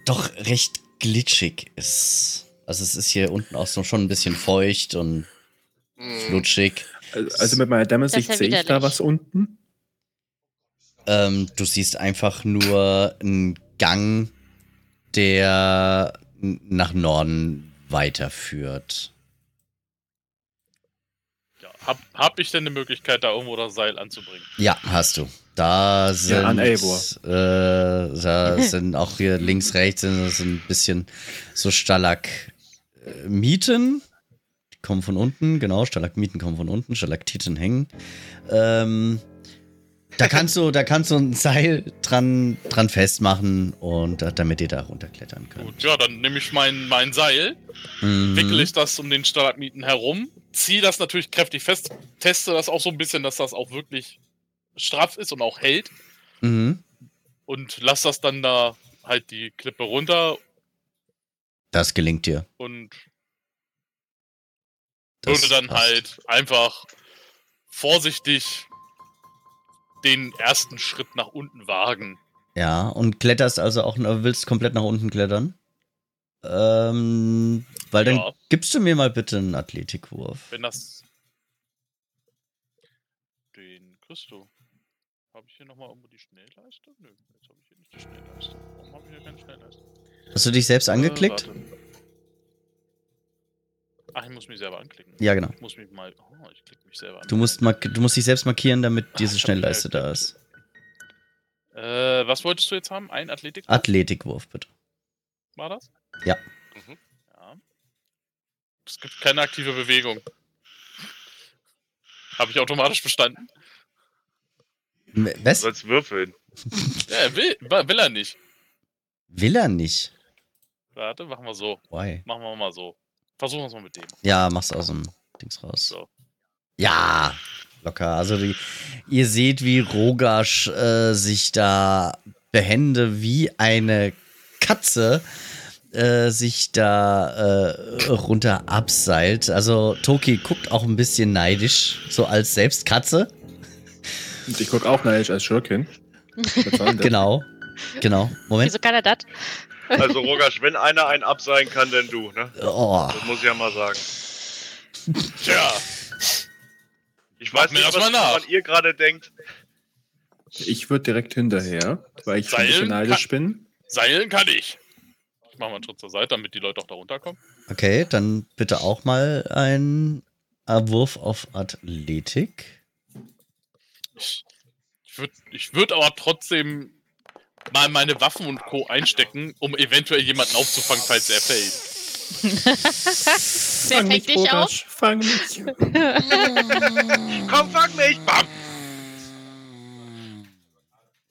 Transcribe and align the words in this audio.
doch 0.06 0.30
recht 0.38 0.80
glitschig 1.00 1.72
ist. 1.76 2.46
Also 2.68 2.84
es 2.84 2.96
ist 2.96 3.10
hier 3.10 3.32
unten 3.32 3.56
auch 3.56 3.68
so 3.68 3.84
schon 3.84 4.04
ein 4.04 4.08
bisschen 4.08 4.36
feucht 4.36 4.96
und 4.96 5.26
Hm. 5.98 6.20
flutschig. 6.28 6.86
Also, 7.14 7.58
mit 7.58 7.70
meiner 7.70 7.86
Dämmersicht 7.86 8.30
ja 8.30 8.36
sehe 8.36 8.48
ich 8.48 8.66
da 8.66 8.82
was 8.82 9.00
unten. 9.00 9.58
Ähm, 11.08 11.48
du 11.56 11.66
siehst 11.66 11.98
einfach 11.98 12.44
nur 12.44 13.16
einen 13.20 13.60
Gang, 13.78 14.30
der 15.16 16.14
nach 16.40 16.94
Norden 16.94 17.74
weiterführt. 17.90 19.12
ja, 21.62 21.70
hab, 21.86 22.00
hab 22.14 22.40
ich 22.40 22.52
denn 22.52 22.64
eine 22.64 22.70
Möglichkeit, 22.70 23.24
da 23.24 23.32
irgendwo 23.32 23.56
das 23.56 23.74
Seil 23.76 23.98
anzubringen? 24.00 24.44
Ja, 24.58 24.78
hast 24.84 25.18
du. 25.18 25.28
Da 25.56 26.14
sind, 26.14 26.46
an 26.46 26.60
Eivor. 26.60 26.98
äh, 27.24 28.22
da 28.22 28.58
sind 28.62 28.96
auch 28.96 29.18
hier 29.18 29.38
links, 29.38 29.74
rechts 29.74 30.02
sind, 30.02 30.26
das 30.26 30.38
sind 30.38 30.56
ein 30.56 30.64
bisschen 30.68 31.08
so 31.54 31.72
Stalagmiten. 31.72 34.02
Kommen 34.82 35.02
von 35.02 35.16
unten, 35.18 35.60
genau, 35.60 35.86
Stalagmiten 35.86 36.40
kommen 36.40 36.58
von 36.58 36.68
unten, 36.70 36.96
Stalaktiten 36.96 37.56
hängen. 37.56 37.88
Ähm, 38.50 39.20
da 40.18 40.28
kannst 40.28 40.56
du, 40.56 40.72
da 40.72 40.84
kannst 40.84 41.12
du 41.12 41.16
ein 41.18 41.34
Seil 41.34 41.92
dran, 42.02 42.58
dran 42.70 42.90
festmachen 42.90 43.74
und 43.74 44.22
äh, 44.24 44.34
damit 44.34 44.60
ihr 44.60 44.68
da 44.68 44.82
runterklettern 44.82 45.48
könnt. 45.50 45.66
Gut, 45.66 45.84
ja, 45.84 45.96
dann 45.98 46.20
nehme 46.22 46.38
ich 46.38 46.52
mein, 46.52 46.88
mein 46.88 47.14
Seil, 47.14 47.56
Mhm. 48.02 48.36
wickel 48.36 48.60
ich 48.60 48.74
das 48.74 48.98
um 49.00 49.10
den 49.10 49.24
Stalagmiten 49.24 49.84
herum, 49.84 50.30
ziehe 50.52 50.82
das 50.82 51.00
natürlich 51.00 51.32
kräftig 51.32 51.64
fest, 51.64 51.92
teste 52.20 52.52
das 52.54 52.68
auch 52.70 52.82
so 52.82 52.90
ein 52.90 52.98
bisschen, 52.98 53.24
dass 53.24 53.38
das 53.38 53.54
auch 53.54 53.72
wirklich 53.72 54.20
straff 54.76 55.18
ist 55.18 55.32
und 55.32 55.42
auch 55.42 55.60
hält 55.60 55.90
Mhm. 56.42 56.84
und 57.46 57.78
lass 57.82 58.02
das 58.02 58.20
dann 58.20 58.42
da 58.42 58.76
halt 59.04 59.30
die 59.32 59.52
Klippe 59.58 59.84
runter 59.84 60.38
Das 61.72 61.94
gelingt 61.94 62.26
dir. 62.26 62.46
und 62.58 62.90
Das 65.22 65.42
würde 65.42 65.54
dann 65.54 65.68
passt. 65.68 65.82
halt 65.84 66.20
einfach 66.28 66.86
vorsichtig 67.68 68.66
den 70.04 70.34
ersten 70.40 70.78
Schritt 70.80 71.16
nach 71.16 71.28
unten 71.28 71.68
wagen. 71.68 72.20
Ja, 72.56 72.90
und 72.90 73.20
kletterst 73.20 73.60
also 73.60 73.84
auch, 73.84 73.98
willst 73.98 74.48
komplett 74.48 74.74
nach 74.74 74.82
unten 74.84 75.10
klettern? 75.10 75.54
Ähm, 76.44 77.66
weil 77.92 78.04
dann 78.04 78.16
Ja. 78.16 78.34
gibst 78.50 78.74
du 78.74 78.80
mir 78.80 78.96
mal 78.96 79.12
bitte 79.12 79.38
einen 79.38 79.54
Athletikwurf. 79.56 80.48
Wenn 80.50 80.64
das. 80.64 81.04
Den 83.56 83.98
du. 84.32 84.50
Habe 85.34 85.46
ich 85.48 85.56
hier 85.56 85.66
nochmal 85.66 85.90
irgendwo 85.90 86.08
die 86.08 86.18
Schnellleiste? 86.18 86.92
Nö, 86.98 87.10
jetzt 87.10 87.48
habe 87.48 87.60
ich 87.62 87.68
hier 87.70 87.78
nicht 87.78 87.94
die 87.94 88.00
Schnellleiste. 88.00 88.56
Warum 88.78 88.94
habe 88.96 89.04
ich 89.06 89.12
hier 89.16 89.24
keine 89.24 89.40
Schnellleiste? 89.40 89.84
Hast 90.34 90.46
du 90.46 90.52
dich 90.52 90.66
selbst 90.66 90.90
angeklickt? 90.90 91.48
Äh. 91.48 91.71
Ach, 94.14 94.24
ich 94.26 94.30
muss 94.32 94.48
mich 94.48 94.60
selber 94.60 94.80
anklicken. 94.80 95.14
Ja, 95.20 95.34
genau. 95.34 95.50
Ich 95.54 95.62
muss 95.62 95.78
mich 95.78 95.90
mal. 95.92 96.14
Oh, 96.18 96.50
ich 96.52 96.64
klicke 96.66 96.88
mich 96.88 96.98
selber 96.98 97.22
an. 97.22 97.28
Du 97.28 97.38
musst, 97.38 97.62
mark 97.62 97.82
du 97.82 98.02
musst 98.02 98.16
dich 98.18 98.26
selbst 98.26 98.46
markieren, 98.46 98.82
damit 98.82 99.06
Ah, 99.14 99.18
diese 99.18 99.34
hab 99.36 99.40
Schnellleiste 99.42 99.90
da 99.90 100.12
ist. 100.12 100.38
Äh, 101.74 102.28
was 102.28 102.44
wolltest 102.44 102.70
du 102.72 102.76
jetzt 102.76 102.92
haben? 102.92 103.10
Ein 103.12 103.30
Athletik? 103.30 103.64
Athletikwurf, 103.68 104.48
bitte. 104.50 104.68
War 105.56 105.70
das? 105.70 105.90
Ja. 106.26 106.36
Mhm. 106.76 106.98
Ja. 107.34 107.56
Es 108.86 109.00
gibt 109.00 109.20
keine 109.22 109.42
aktive 109.42 109.74
Bewegung. 109.74 110.20
Habe 112.38 112.52
ich 112.52 112.60
automatisch 112.60 113.02
bestanden? 113.04 113.48
M- 115.14 115.26
Du 115.26 115.46
Was? 115.46 115.62
sollst 115.62 115.88
würfeln. 115.88 116.34
Ja, 117.10 117.16
er 117.18 117.36
will, 117.36 117.58
will 117.62 118.00
er 118.00 118.10
nicht. 118.10 118.38
Will 119.28 119.56
er 119.56 119.68
nicht? 119.70 120.14
Warte, 120.94 121.24
machen 121.26 121.46
wir 121.46 121.54
so. 121.54 121.80
Why? 121.90 122.22
Machen 122.26 122.42
wir 122.42 122.56
mal 122.58 122.72
so. 122.74 122.98
Versuchen 123.42 123.62
wir 123.62 123.68
es 123.70 123.74
mal 123.74 123.82
mit 123.82 123.96
dem. 123.96 124.04
Ja, 124.22 124.50
mach's 124.52 124.72
aus 124.72 124.86
dem 124.86 125.02
Dings 125.42 125.64
raus. 125.64 125.88
So. 125.88 126.08
Ja, 126.78 127.34
locker. 127.84 128.10
Also 128.10 128.38
die, 128.38 128.56
ihr 129.10 129.26
seht, 129.26 129.64
wie 129.64 129.80
Rogasch 129.80 130.68
äh, 130.68 131.14
sich 131.16 131.52
da 131.52 132.20
behende 132.52 133.24
wie 133.24 133.50
eine 133.58 134.14
Katze 134.60 135.24
äh, 135.92 136.30
sich 136.30 136.72
da 136.72 137.32
äh, 137.32 138.10
runter 138.12 138.70
abseilt. 138.70 139.50
Also 139.50 139.98
Toki 140.04 140.38
guckt 140.38 140.72
auch 140.72 140.84
ein 140.84 140.96
bisschen 140.96 141.34
neidisch, 141.34 141.98
so 142.12 142.28
als 142.28 142.54
selbst 142.54 142.86
Katze. 142.86 143.28
Und 144.46 144.62
ich 144.62 144.70
gucke 144.70 144.88
auch 144.88 145.04
neidisch 145.04 145.32
als 145.32 145.44
Schurkin. 145.44 145.88
Genau. 147.00 147.42
Genau. 148.02 148.30
Moment. 148.50 148.70
Wieso 148.70 148.78
kann 148.78 148.94
er 148.94 149.02
das? 149.02 149.18
Also, 150.00 150.20
Rogasch, 150.22 150.62
wenn 150.62 150.76
einer 150.76 151.08
einen 151.08 151.24
abseilen 151.24 151.70
kann, 151.70 151.92
dann 151.92 152.08
du, 152.08 152.32
ne? 152.32 152.52
Oh. 152.64 153.10
Das 153.14 153.24
muss 153.26 153.38
ich 153.40 153.44
ja 153.44 153.54
mal 153.54 153.72
sagen. 153.74 154.00
Tja, 155.44 155.74
Ich 157.40 157.54
weiß 157.54 157.72
mir 157.72 157.80
nicht, 157.80 157.88
das 157.88 157.96
was 157.96 158.04
mal 158.04 158.12
nach. 158.12 158.30
woran 158.32 158.44
ihr 158.50 158.62
gerade 158.62 158.94
denkt. 158.94 159.32
Ich 160.54 160.90
würde 160.90 161.04
direkt 161.04 161.34
hinterher, 161.34 162.06
weil 162.26 162.40
ich 162.40 162.50
schon 162.50 162.60
ein 162.60 162.66
bisschen 162.68 162.88
Seilen 162.88 162.90
neidisch 162.90 163.28
bin. 163.28 163.68
seilen 163.88 164.30
kann 164.30 164.48
ich. 164.48 164.78
Ich 165.52 165.58
mache 165.58 165.70
mal 165.70 165.76
einen 165.78 165.84
Schritt 165.84 166.00
zur 166.00 166.10
Seite, 166.10 166.30
damit 166.30 166.54
die 166.54 166.60
Leute 166.60 166.82
auch 166.82 166.88
da 166.88 166.96
runterkommen. 166.96 167.42
Okay, 167.70 168.06
dann 168.10 168.46
bitte 168.58 168.82
auch 168.82 169.04
mal 169.04 169.46
ein 169.50 170.24
Wurf 170.68 171.18
auf 171.18 171.48
Athletik. 171.54 172.84
Ich, 174.16 174.46
ich 175.04 175.18
würde 175.18 175.34
ich 175.52 175.74
würd 175.74 175.92
aber 175.92 176.14
trotzdem 176.16 177.01
mal 177.74 177.90
meine 177.90 178.20
Waffen 178.22 178.48
und 178.48 178.62
Co. 178.66 178.86
einstecken, 178.88 179.54
um 179.60 179.76
eventuell 179.76 180.22
jemanden 180.22 180.56
aufzufangen, 180.56 181.04
falls 181.06 181.30
er 181.30 181.42
fällt. 181.42 181.74
Wer 183.90 184.06
fängt 184.06 184.30
dich 184.30 184.52
auf? 184.52 184.72
Fang 184.88 185.18
mich. 185.20 185.64
Komm, 187.50 187.72
fang 187.72 187.96
mich! 187.96 188.20
Bam! 188.26 188.48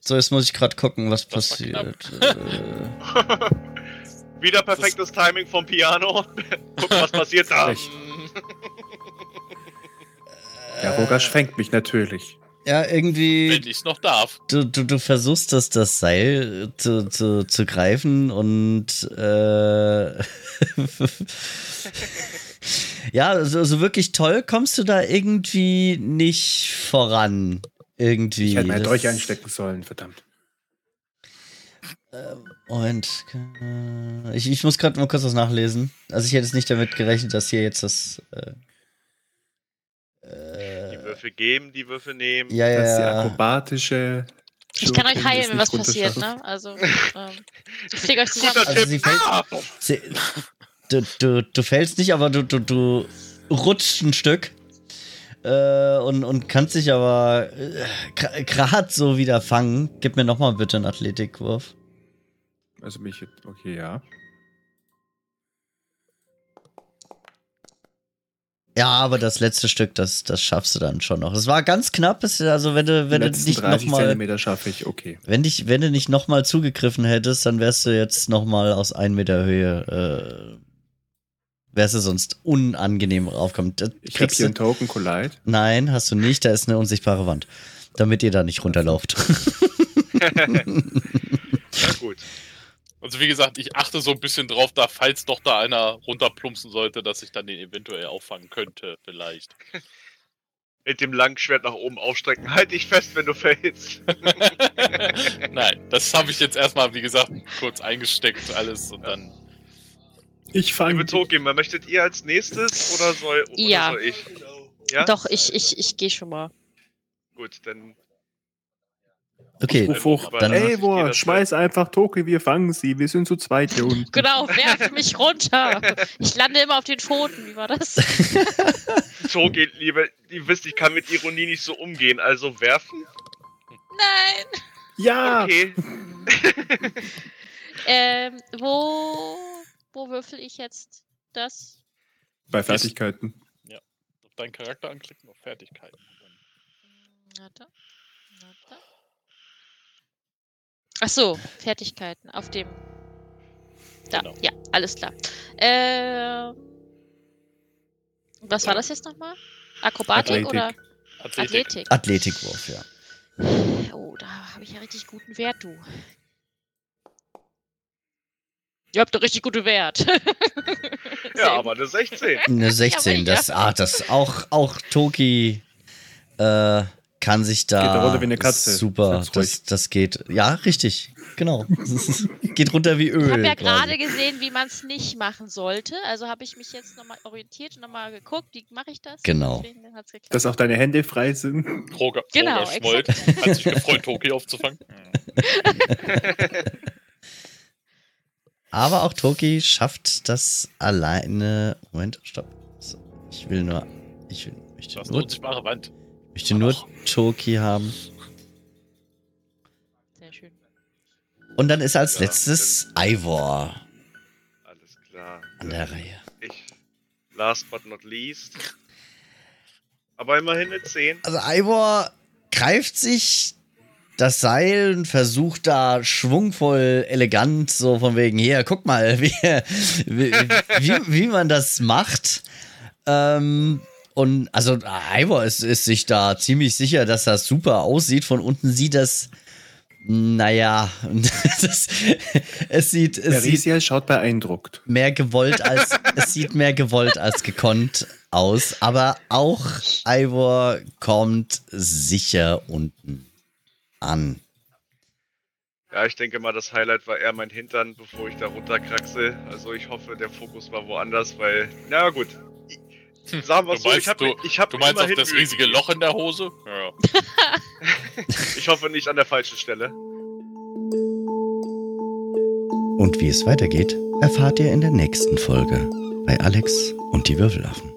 So, 0.01 0.17
jetzt 0.17 0.31
muss 0.33 0.45
ich 0.45 0.53
gerade 0.53 0.77
gucken, 0.77 1.11
was 1.11 1.27
Das 1.29 1.49
passiert. 1.49 2.11
Äh, 2.21 2.35
Wieder 4.41 4.63
perfektes 4.63 5.13
Timing 5.13 5.47
vom 5.47 5.67
Piano. 5.67 6.25
Guck, 6.77 6.91
was 6.91 7.13
passiert 7.13 7.51
da. 7.51 7.73
Ja, 10.83 10.93
Rogasch 10.97 11.29
fängt 11.29 11.59
mich 11.59 11.73
natürlich. 11.73 12.39
Ja, 12.67 12.83
Wenn 12.83 12.95
irgendwie. 12.95 13.49
ich 13.53 13.67
es 13.79 13.85
noch 13.85 13.99
darf. 13.99 14.39
Du, 14.49 14.65
du, 14.65 14.85
du 14.85 14.99
versuchst 14.99 15.53
das, 15.53 15.71
das 15.71 15.99
Seil 15.99 16.73
zu, 16.77 17.09
zu, 17.09 17.45
zu 17.45 17.65
greifen 17.67 18.31
und. 18.31 19.11
Äh, 19.17 20.23
ja, 23.13 23.45
so, 23.45 23.65
so 23.65 23.81
wirklich 23.81 24.13
toll 24.13 24.43
kommst 24.43 24.79
du 24.79 24.85
da 24.85 25.03
irgendwie 25.03 25.97
nicht 25.99 26.73
voran. 26.73 27.61
Irgendwie. 27.97 28.49
Ich 28.51 28.57
hätte 28.57 28.67
mein 28.69 28.79
Das- 28.83 28.89
Dolch 28.89 29.07
einstecken 29.09 29.49
sollen, 29.49 29.83
verdammt. 29.85 30.23
Moment. 32.69 33.09
äh, 33.63 34.37
Ich, 34.37 34.51
ich 34.51 34.65
muss 34.65 34.79
gerade 34.79 34.99
mal 34.99 35.07
kurz 35.07 35.23
was 35.23 35.33
nachlesen. 35.35 35.93
Also 36.11 36.27
ich 36.27 36.33
hätte 36.33 36.45
es 36.45 36.53
nicht 36.55 36.69
damit 36.69 36.97
gerechnet, 36.97 37.33
dass 37.35 37.51
hier 37.51 37.63
jetzt 37.63 37.83
das. 37.85 38.21
Äh, 38.33 38.53
äh, 40.27 40.80
Würfel 41.21 41.31
geben, 41.33 41.73
die 41.73 41.87
Würfel 41.89 42.15
nehmen. 42.15 42.51
ja, 42.51 42.67
Das 42.75 42.91
ist 42.91 42.97
die 42.97 43.03
ja, 43.03 43.13
ja. 43.13 43.21
akrobatische. 43.21 44.25
Ich 44.81 44.93
kann 44.93 45.07
euch 45.07 45.23
heilen, 45.23 45.51
wenn 45.51 45.59
was 45.59 45.71
passiert, 45.71 46.17
ne? 46.17 46.43
Also, 46.45 46.71
ähm, 47.15 47.31
ich 47.93 47.99
pflege 47.99 48.23
euch 48.23 48.31
zusammen. 48.31 48.67
Also 48.67 48.87
sie 48.87 48.99
fällt, 48.99 49.21
Ah! 49.27 49.45
sie, 49.79 50.01
du, 50.89 51.03
du, 51.19 51.43
du 51.43 51.63
fällst 51.63 51.99
nicht, 51.99 52.15
aber 52.15 52.31
du, 52.31 52.43
du, 52.43 52.61
du 52.61 53.07
rutscht 53.51 54.03
ein 54.03 54.13
Stück 54.13 54.53
äh, 55.43 55.99
und, 55.99 56.25
und 56.25 56.49
kannst 56.49 56.75
dich 56.77 56.93
aber 56.93 57.51
äh, 57.53 58.45
gerade 58.45 58.91
so 58.91 59.19
wieder 59.19 59.41
fangen. 59.41 59.91
Gib 60.01 60.17
mir 60.17 60.25
nochmal 60.25 60.55
bitte 60.55 60.77
einen 60.77 60.87
Athletikwurf. 60.87 61.75
Also 62.81 63.01
mich 63.01 63.21
jetzt, 63.21 63.45
okay, 63.45 63.77
ja. 63.77 64.01
Ja, 68.81 68.89
aber 68.89 69.19
das 69.19 69.41
letzte 69.41 69.69
Stück, 69.69 69.95
das, 69.95 70.25
das 70.25 70.41
schaffst 70.43 70.75
du 70.75 70.79
dann 70.79 71.01
schon 71.01 71.21
noch. 71.21 71.35
Es 71.35 71.47
war 71.47 71.63
ganz 71.63 71.93
knapp, 71.93 72.25
es- 72.25 72.41
also 72.41 72.75
wenn 72.75 72.87
du, 72.87 73.05
Die 73.05 73.11
wenn 73.11 73.21
du 73.21 73.29
nicht 73.31 73.61
30 73.61 73.87
nochmal. 73.87 74.05
Zentimeter 74.05 74.39
schaffe 74.39 74.71
ich, 74.71 74.87
okay. 74.87 75.19
Wenn, 75.27 75.43
dich, 75.43 75.67
wenn 75.69 75.81
du 75.83 75.91
nicht 75.91 76.09
nochmal 76.09 76.45
zugegriffen 76.45 77.05
hättest, 77.05 77.45
dann 77.45 77.61
wärst 77.61 77.85
du 77.87 77.91
jetzt 77.97 78.29
nochmal 78.29 78.73
aus 78.73 78.93
1 78.93 79.15
Meter 79.15 79.45
Höhe, 79.45 80.57
äh, 80.57 80.57
wärst 81.73 81.95
du 81.95 81.99
sonst 82.01 82.39
unangenehm 82.43 83.29
raufkommen. 83.29 83.75
Das 83.77 83.91
Ich 84.03 84.15
kriegst 84.15 84.39
hier 84.39 84.47
du, 84.47 84.49
einen 84.49 84.55
Token 84.55 84.89
Collide. 84.89 85.31
nein, 85.45 85.93
hast 85.93 86.11
du 86.11 86.15
nicht, 86.17 86.45
da 86.45 86.51
ist 86.51 86.69
eine 86.69 86.79
unsichtbare 86.79 87.27
Wand. 87.27 87.47
Damit 87.97 88.23
ihr 88.23 88.31
da 88.31 88.43
nicht 88.45 88.65
runterlauft. 88.65 89.17
Ja, 91.73 91.93
gut. 92.01 92.17
Also 93.01 93.19
wie 93.19 93.29
gesagt, 93.29 93.57
ich 93.59 93.75
achte 93.77 94.01
so 94.01 94.11
ein 94.11 94.21
bisschen 94.21 94.47
drauf, 94.47 94.73
da 94.73 94.87
falls 94.89 95.25
doch 95.25 95.41
da 95.41 95.61
einer 95.61 95.93
runterplumpsen 96.07 96.71
sollte, 96.71 97.03
dass 97.03 97.23
ich 97.23 97.33
dann 97.33 97.47
den 97.47 97.59
eventuell 97.59 98.07
auffangen 98.07 98.51
könnte, 98.51 98.99
vielleicht. 99.05 99.57
Mit 100.85 101.01
dem 101.01 101.13
langen 101.13 101.37
Schwert 101.37 101.65
nach 101.65 101.75
oben 101.75 101.99
aufstrecken. 101.99 102.51
Halt 102.55 102.73
dich 102.73 102.87
fest, 102.87 103.15
wenn 103.15 103.27
du 103.27 103.35
fällst. 103.35 104.03
Nein, 105.51 105.81
das 105.91 106.13
habe 106.15 106.31
ich 106.31 106.41
jetzt 106.41 106.57
erstmal, 106.57 106.93
wie 106.95 107.03
gesagt, 107.03 107.31
kurz 107.59 107.81
eingesteckt 107.81 108.51
alles 108.55 108.91
und 108.93 109.03
dann. 109.07 109.33
Ich 110.53 110.75
fange. 110.75 110.93
Liebe 110.93 111.07
Tokima, 111.07 111.53
möchtet 111.55 111.87
ihr 111.87 112.03
als 112.03 112.25
nächstes 112.25 112.95
oder 112.99 113.13
soll, 113.15 113.45
oder 113.45 113.63
Ja. 113.63 113.91
soll 113.93 114.03
ich? 114.03 114.17
Ja? 114.91 115.05
Doch, 115.05 115.27
ich, 115.27 115.55
ich, 115.55 115.79
ich 115.79 115.97
gehe 115.97 116.11
schon 116.11 116.29
mal. 116.29 116.51
Gut, 117.37 117.65
dann. 117.65 117.95
Okay, 119.63 119.85
Ruf 119.87 120.05
hoch. 120.05 120.31
Dann- 120.39 120.53
Ey, 120.53 120.77
boah, 120.79 121.09
das 121.09 121.17
schmeiß 121.19 121.53
einfach 121.53 121.89
Toki, 121.91 122.25
wir 122.27 122.41
fangen 122.41 122.73
sie. 122.73 122.99
Wir 122.99 123.09
sind 123.09 123.27
zu 123.29 123.37
zweit 123.37 123.73
hier 123.75 123.85
unten. 123.85 124.11
Genau, 124.11 124.49
werft 124.49 124.93
mich 124.93 125.19
runter. 125.19 125.81
Ich 126.19 126.35
lande 126.35 126.61
immer 126.61 126.79
auf 126.79 126.85
den 126.85 126.99
Pfoten. 126.99 127.47
Wie 127.47 127.57
war 127.57 127.69
das? 127.69 127.95
So 129.29 129.49
geht, 129.49 129.75
liebe. 129.75 130.11
Ihr 130.29 130.49
wisst, 130.49 130.67
ich 130.67 130.75
kann 130.75 130.93
mit 130.93 131.09
Ironie 131.11 131.47
nicht 131.47 131.63
so 131.63 131.75
umgehen. 131.77 132.19
Also 132.19 132.59
werfen? 132.61 133.05
Nein. 133.97 134.61
Ja! 134.97 135.45
Okay. 135.45 135.75
Ähm, 137.87 138.39
wo, 138.59 139.39
wo 139.95 140.11
würfel 140.11 140.39
ich 140.39 140.59
jetzt 140.59 141.03
das? 141.33 141.81
Bei 142.51 142.63
Fertigkeiten. 142.63 143.41
Auf 144.23 144.35
deinen 144.37 144.53
Charakter 144.53 144.91
anklicken, 144.91 145.29
auf 145.31 145.37
Fertigkeiten. 145.43 145.99
Warte. 147.39 147.67
Warte. 148.43 148.83
Ach 151.01 151.09
so, 151.09 151.39
Fertigkeiten 151.59 152.31
auf 152.31 152.51
dem. 152.51 152.69
Da, 154.11 154.21
Genau. 154.21 154.35
ja, 154.43 154.51
alles 154.73 154.95
klar. 154.97 155.13
Ähm, 155.59 156.55
was 158.43 158.67
war 158.67 158.75
das 158.75 158.89
jetzt 158.89 159.05
nochmal? 159.05 159.35
Akrobatik 159.83 160.47
Athletik. 160.47 160.49
oder 160.49 160.67
Athletik. 161.23 161.39
Athletik? 161.39 161.87
Athletikwurf, 161.93 162.69
ja. 162.69 162.83
Oh, 163.95 164.17
da 164.19 164.27
habe 164.55 164.65
ich 164.65 164.73
ja 164.73 164.81
richtig 164.81 165.07
guten 165.07 165.37
Wert, 165.39 165.63
du. 165.63 165.77
Ihr 168.93 169.01
habt 169.01 169.15
doch 169.15 169.23
richtig 169.23 169.43
gute 169.43 169.65
Wert. 169.65 170.05
Ja, 171.37 171.53
aber 171.53 171.73
eine 171.73 171.87
16. 171.87 172.39
Eine 172.47 172.71
16, 172.73 173.21
mega. 173.21 173.35
das, 173.35 173.51
ah, 173.51 173.73
das 173.73 174.11
auch, 174.11 174.47
auch 174.51 174.79
Toki 174.91 175.63
äh, 176.39 176.83
kann 177.21 177.45
sich 177.45 177.67
da. 177.67 177.81
Geht 177.83 177.89
da 177.91 178.05
runter 178.05 178.21
wie 178.21 178.25
eine 178.25 178.39
Katze. 178.39 178.73
Super, 178.73 179.25
das, 179.33 179.63
das 179.63 179.91
geht. 179.91 180.25
Ja, 180.29 180.55
richtig, 180.55 181.15
genau. 181.37 181.67
geht 182.55 182.73
runter 182.73 182.99
wie 182.99 183.11
Öl. 183.11 183.27
Ich 183.27 183.33
habe 183.33 183.47
ja 183.47 183.55
gerade 183.55 183.99
gesehen, 183.99 184.41
wie 184.41 184.51
man 184.51 184.67
es 184.67 184.83
nicht 184.83 185.19
machen 185.19 185.49
sollte. 185.49 185.95
Also 186.09 186.29
habe 186.29 186.45
ich 186.45 186.57
mich 186.57 186.73
jetzt 186.73 186.97
nochmal 186.97 187.19
orientiert 187.25 187.77
und 187.77 187.83
nochmal 187.83 188.11
geguckt, 188.11 188.49
wie 188.53 188.67
mache 188.71 188.91
ich 188.91 189.03
das? 189.03 189.23
Genau. 189.23 189.63
Dass 190.31 190.47
auch 190.47 190.57
deine 190.57 190.77
Hände 190.77 191.05
frei 191.05 191.35
sind. 191.35 191.67
Roger, 191.99 192.23
Genau, 192.33 192.61
Roger 192.61 192.73
schmollt. 192.73 193.09
Hat 193.09 193.55
sich 193.55 193.65
gefreut, 193.65 194.03
Toki 194.03 194.33
aufzufangen. 194.33 194.79
Aber 198.71 199.03
auch 199.03 199.13
Toki 199.13 199.61
schafft 199.61 200.29
das 200.29 200.69
alleine. 200.79 201.77
Moment, 201.93 202.21
stopp. 202.23 202.47
So, 202.79 202.99
ich 203.31 203.49
will 203.51 203.65
nur. 203.65 203.87
Ich 204.29 204.47
will, 204.47 204.55
möchte 204.77 204.95
Das 204.95 205.07
ist 205.07 205.11
eine 205.11 205.19
nur, 205.19 205.25
unsichtbare 205.25 205.65
Wand. 205.65 205.93
Möchte 206.33 206.55
nur 206.55 206.75
Toki 207.05 207.55
haben. 207.55 207.93
Sehr 210.19 210.33
schön. 210.33 210.51
Und 211.57 211.69
dann 211.69 211.81
ist 211.81 211.97
als 211.97 212.15
Ja, 212.15 212.21
letztes 212.23 212.89
Ivor 212.99 213.75
Alles 214.65 214.97
klar. 215.11 215.41
an 215.59 215.71
der 215.71 215.91
Reihe. 215.91 216.21
Ich, 216.41 216.65
last 217.35 217.71
but 217.71 217.85
not 217.87 218.05
least. 218.05 218.53
Aber 220.17 220.39
immerhin 220.39 220.73
eine 220.73 220.83
10. 220.83 221.19
Also 221.25 221.39
Ivor 221.39 222.11
greift 222.53 222.97
sich 222.99 223.55
das 224.19 224.39
Seil 224.41 224.95
und 224.99 225.07
versucht 225.09 225.67
da 225.67 226.05
schwungvoll, 226.05 227.07
elegant, 227.09 227.71
so 227.71 227.99
von 227.99 228.17
wegen, 228.17 228.37
hier, 228.39 228.65
guck 228.65 228.85
mal, 228.85 229.19
wie, 229.21 229.33
wie, 230.07 230.33
wie, 230.33 231.01
wie 231.07 231.27
man 231.27 231.49
das 231.49 231.81
macht. 231.81 232.43
Ähm, 233.07 233.81
und 234.15 234.49
also 234.53 234.79
Ivor 235.15 235.45
ist, 235.45 235.63
ist 235.63 235.85
sich 235.85 236.07
da 236.07 236.37
ziemlich 236.37 236.75
sicher, 236.75 237.07
dass 237.07 237.25
das 237.25 237.47
super 237.47 237.81
aussieht. 237.81 238.25
Von 238.25 238.41
unten 238.41 238.73
sieht 238.73 238.95
das, 238.95 239.31
naja, 240.03 240.91
das, 241.61 241.89
es 242.69 242.91
sieht, 242.91 243.19
es 243.19 243.43
sieht 243.43 243.43
Parisiel 243.43 243.81
schaut 243.81 244.07
beeindruckt. 244.07 244.83
mehr 244.87 245.13
gewollt 245.13 245.63
als 245.63 245.91
es 246.17 246.35
sieht 246.35 246.55
mehr 246.55 246.73
gewollt 246.73 247.19
als 247.19 247.43
gekonnt 247.43 248.07
aus, 248.31 248.81
aber 248.81 249.17
auch 249.29 249.65
Ivor 250.07 250.79
kommt 251.01 251.63
sicher 251.71 252.69
unten 252.69 253.27
an. 254.01 254.41
Ja, 255.93 256.07
ich 256.07 256.15
denke 256.15 256.39
mal, 256.39 256.53
das 256.53 256.73
Highlight 256.73 257.07
war 257.09 257.19
eher 257.19 257.33
mein 257.33 257.51
Hintern, 257.51 257.97
bevor 257.97 258.29
ich 258.29 258.37
da 258.37 258.47
runterkraxel. 258.47 259.37
Also 259.51 259.73
ich 259.73 259.89
hoffe, 259.89 260.17
der 260.17 260.31
Fokus 260.31 260.71
war 260.71 260.87
woanders, 260.87 261.37
weil, 261.37 261.69
na 261.89 262.11
gut. 262.11 262.29
Sagen 263.43 263.67
wir 263.69 263.75
Du 263.77 263.81
so, 263.81 263.89
meinst, 263.89 264.03
ich 264.03 264.09
habe 264.09 264.25
du- 264.27 264.35
ich 264.47 264.59
hab 264.59 264.71
Du 264.71 264.79
meinst 264.79 265.01
auf 265.01 265.11
das 265.15 265.33
riesige. 265.33 265.67
Loch 265.67 265.89
in 265.91 266.01
der 266.01 266.13
Hose? 266.13 266.51
Ja. 266.67 266.93
Ich 268.59 268.69
hoffe 268.69 268.91
nicht 268.91 269.09
an 269.09 269.17
der 269.17 269.25
falschen 269.25 269.57
Stelle. 269.57 269.89
Und 272.99 273.19
wie 273.21 273.29
es 273.29 273.47
weitergeht, 273.47 273.97
erfahrt 274.21 274.59
ihr 274.61 274.71
in 274.71 274.83
der 274.83 274.91
nächsten 274.91 275.39
Folge 275.39 275.89
bei 276.27 276.39
Alex 276.41 276.93
und 277.13 277.29
die 277.29 277.39
Würfelaffen. 277.39 277.90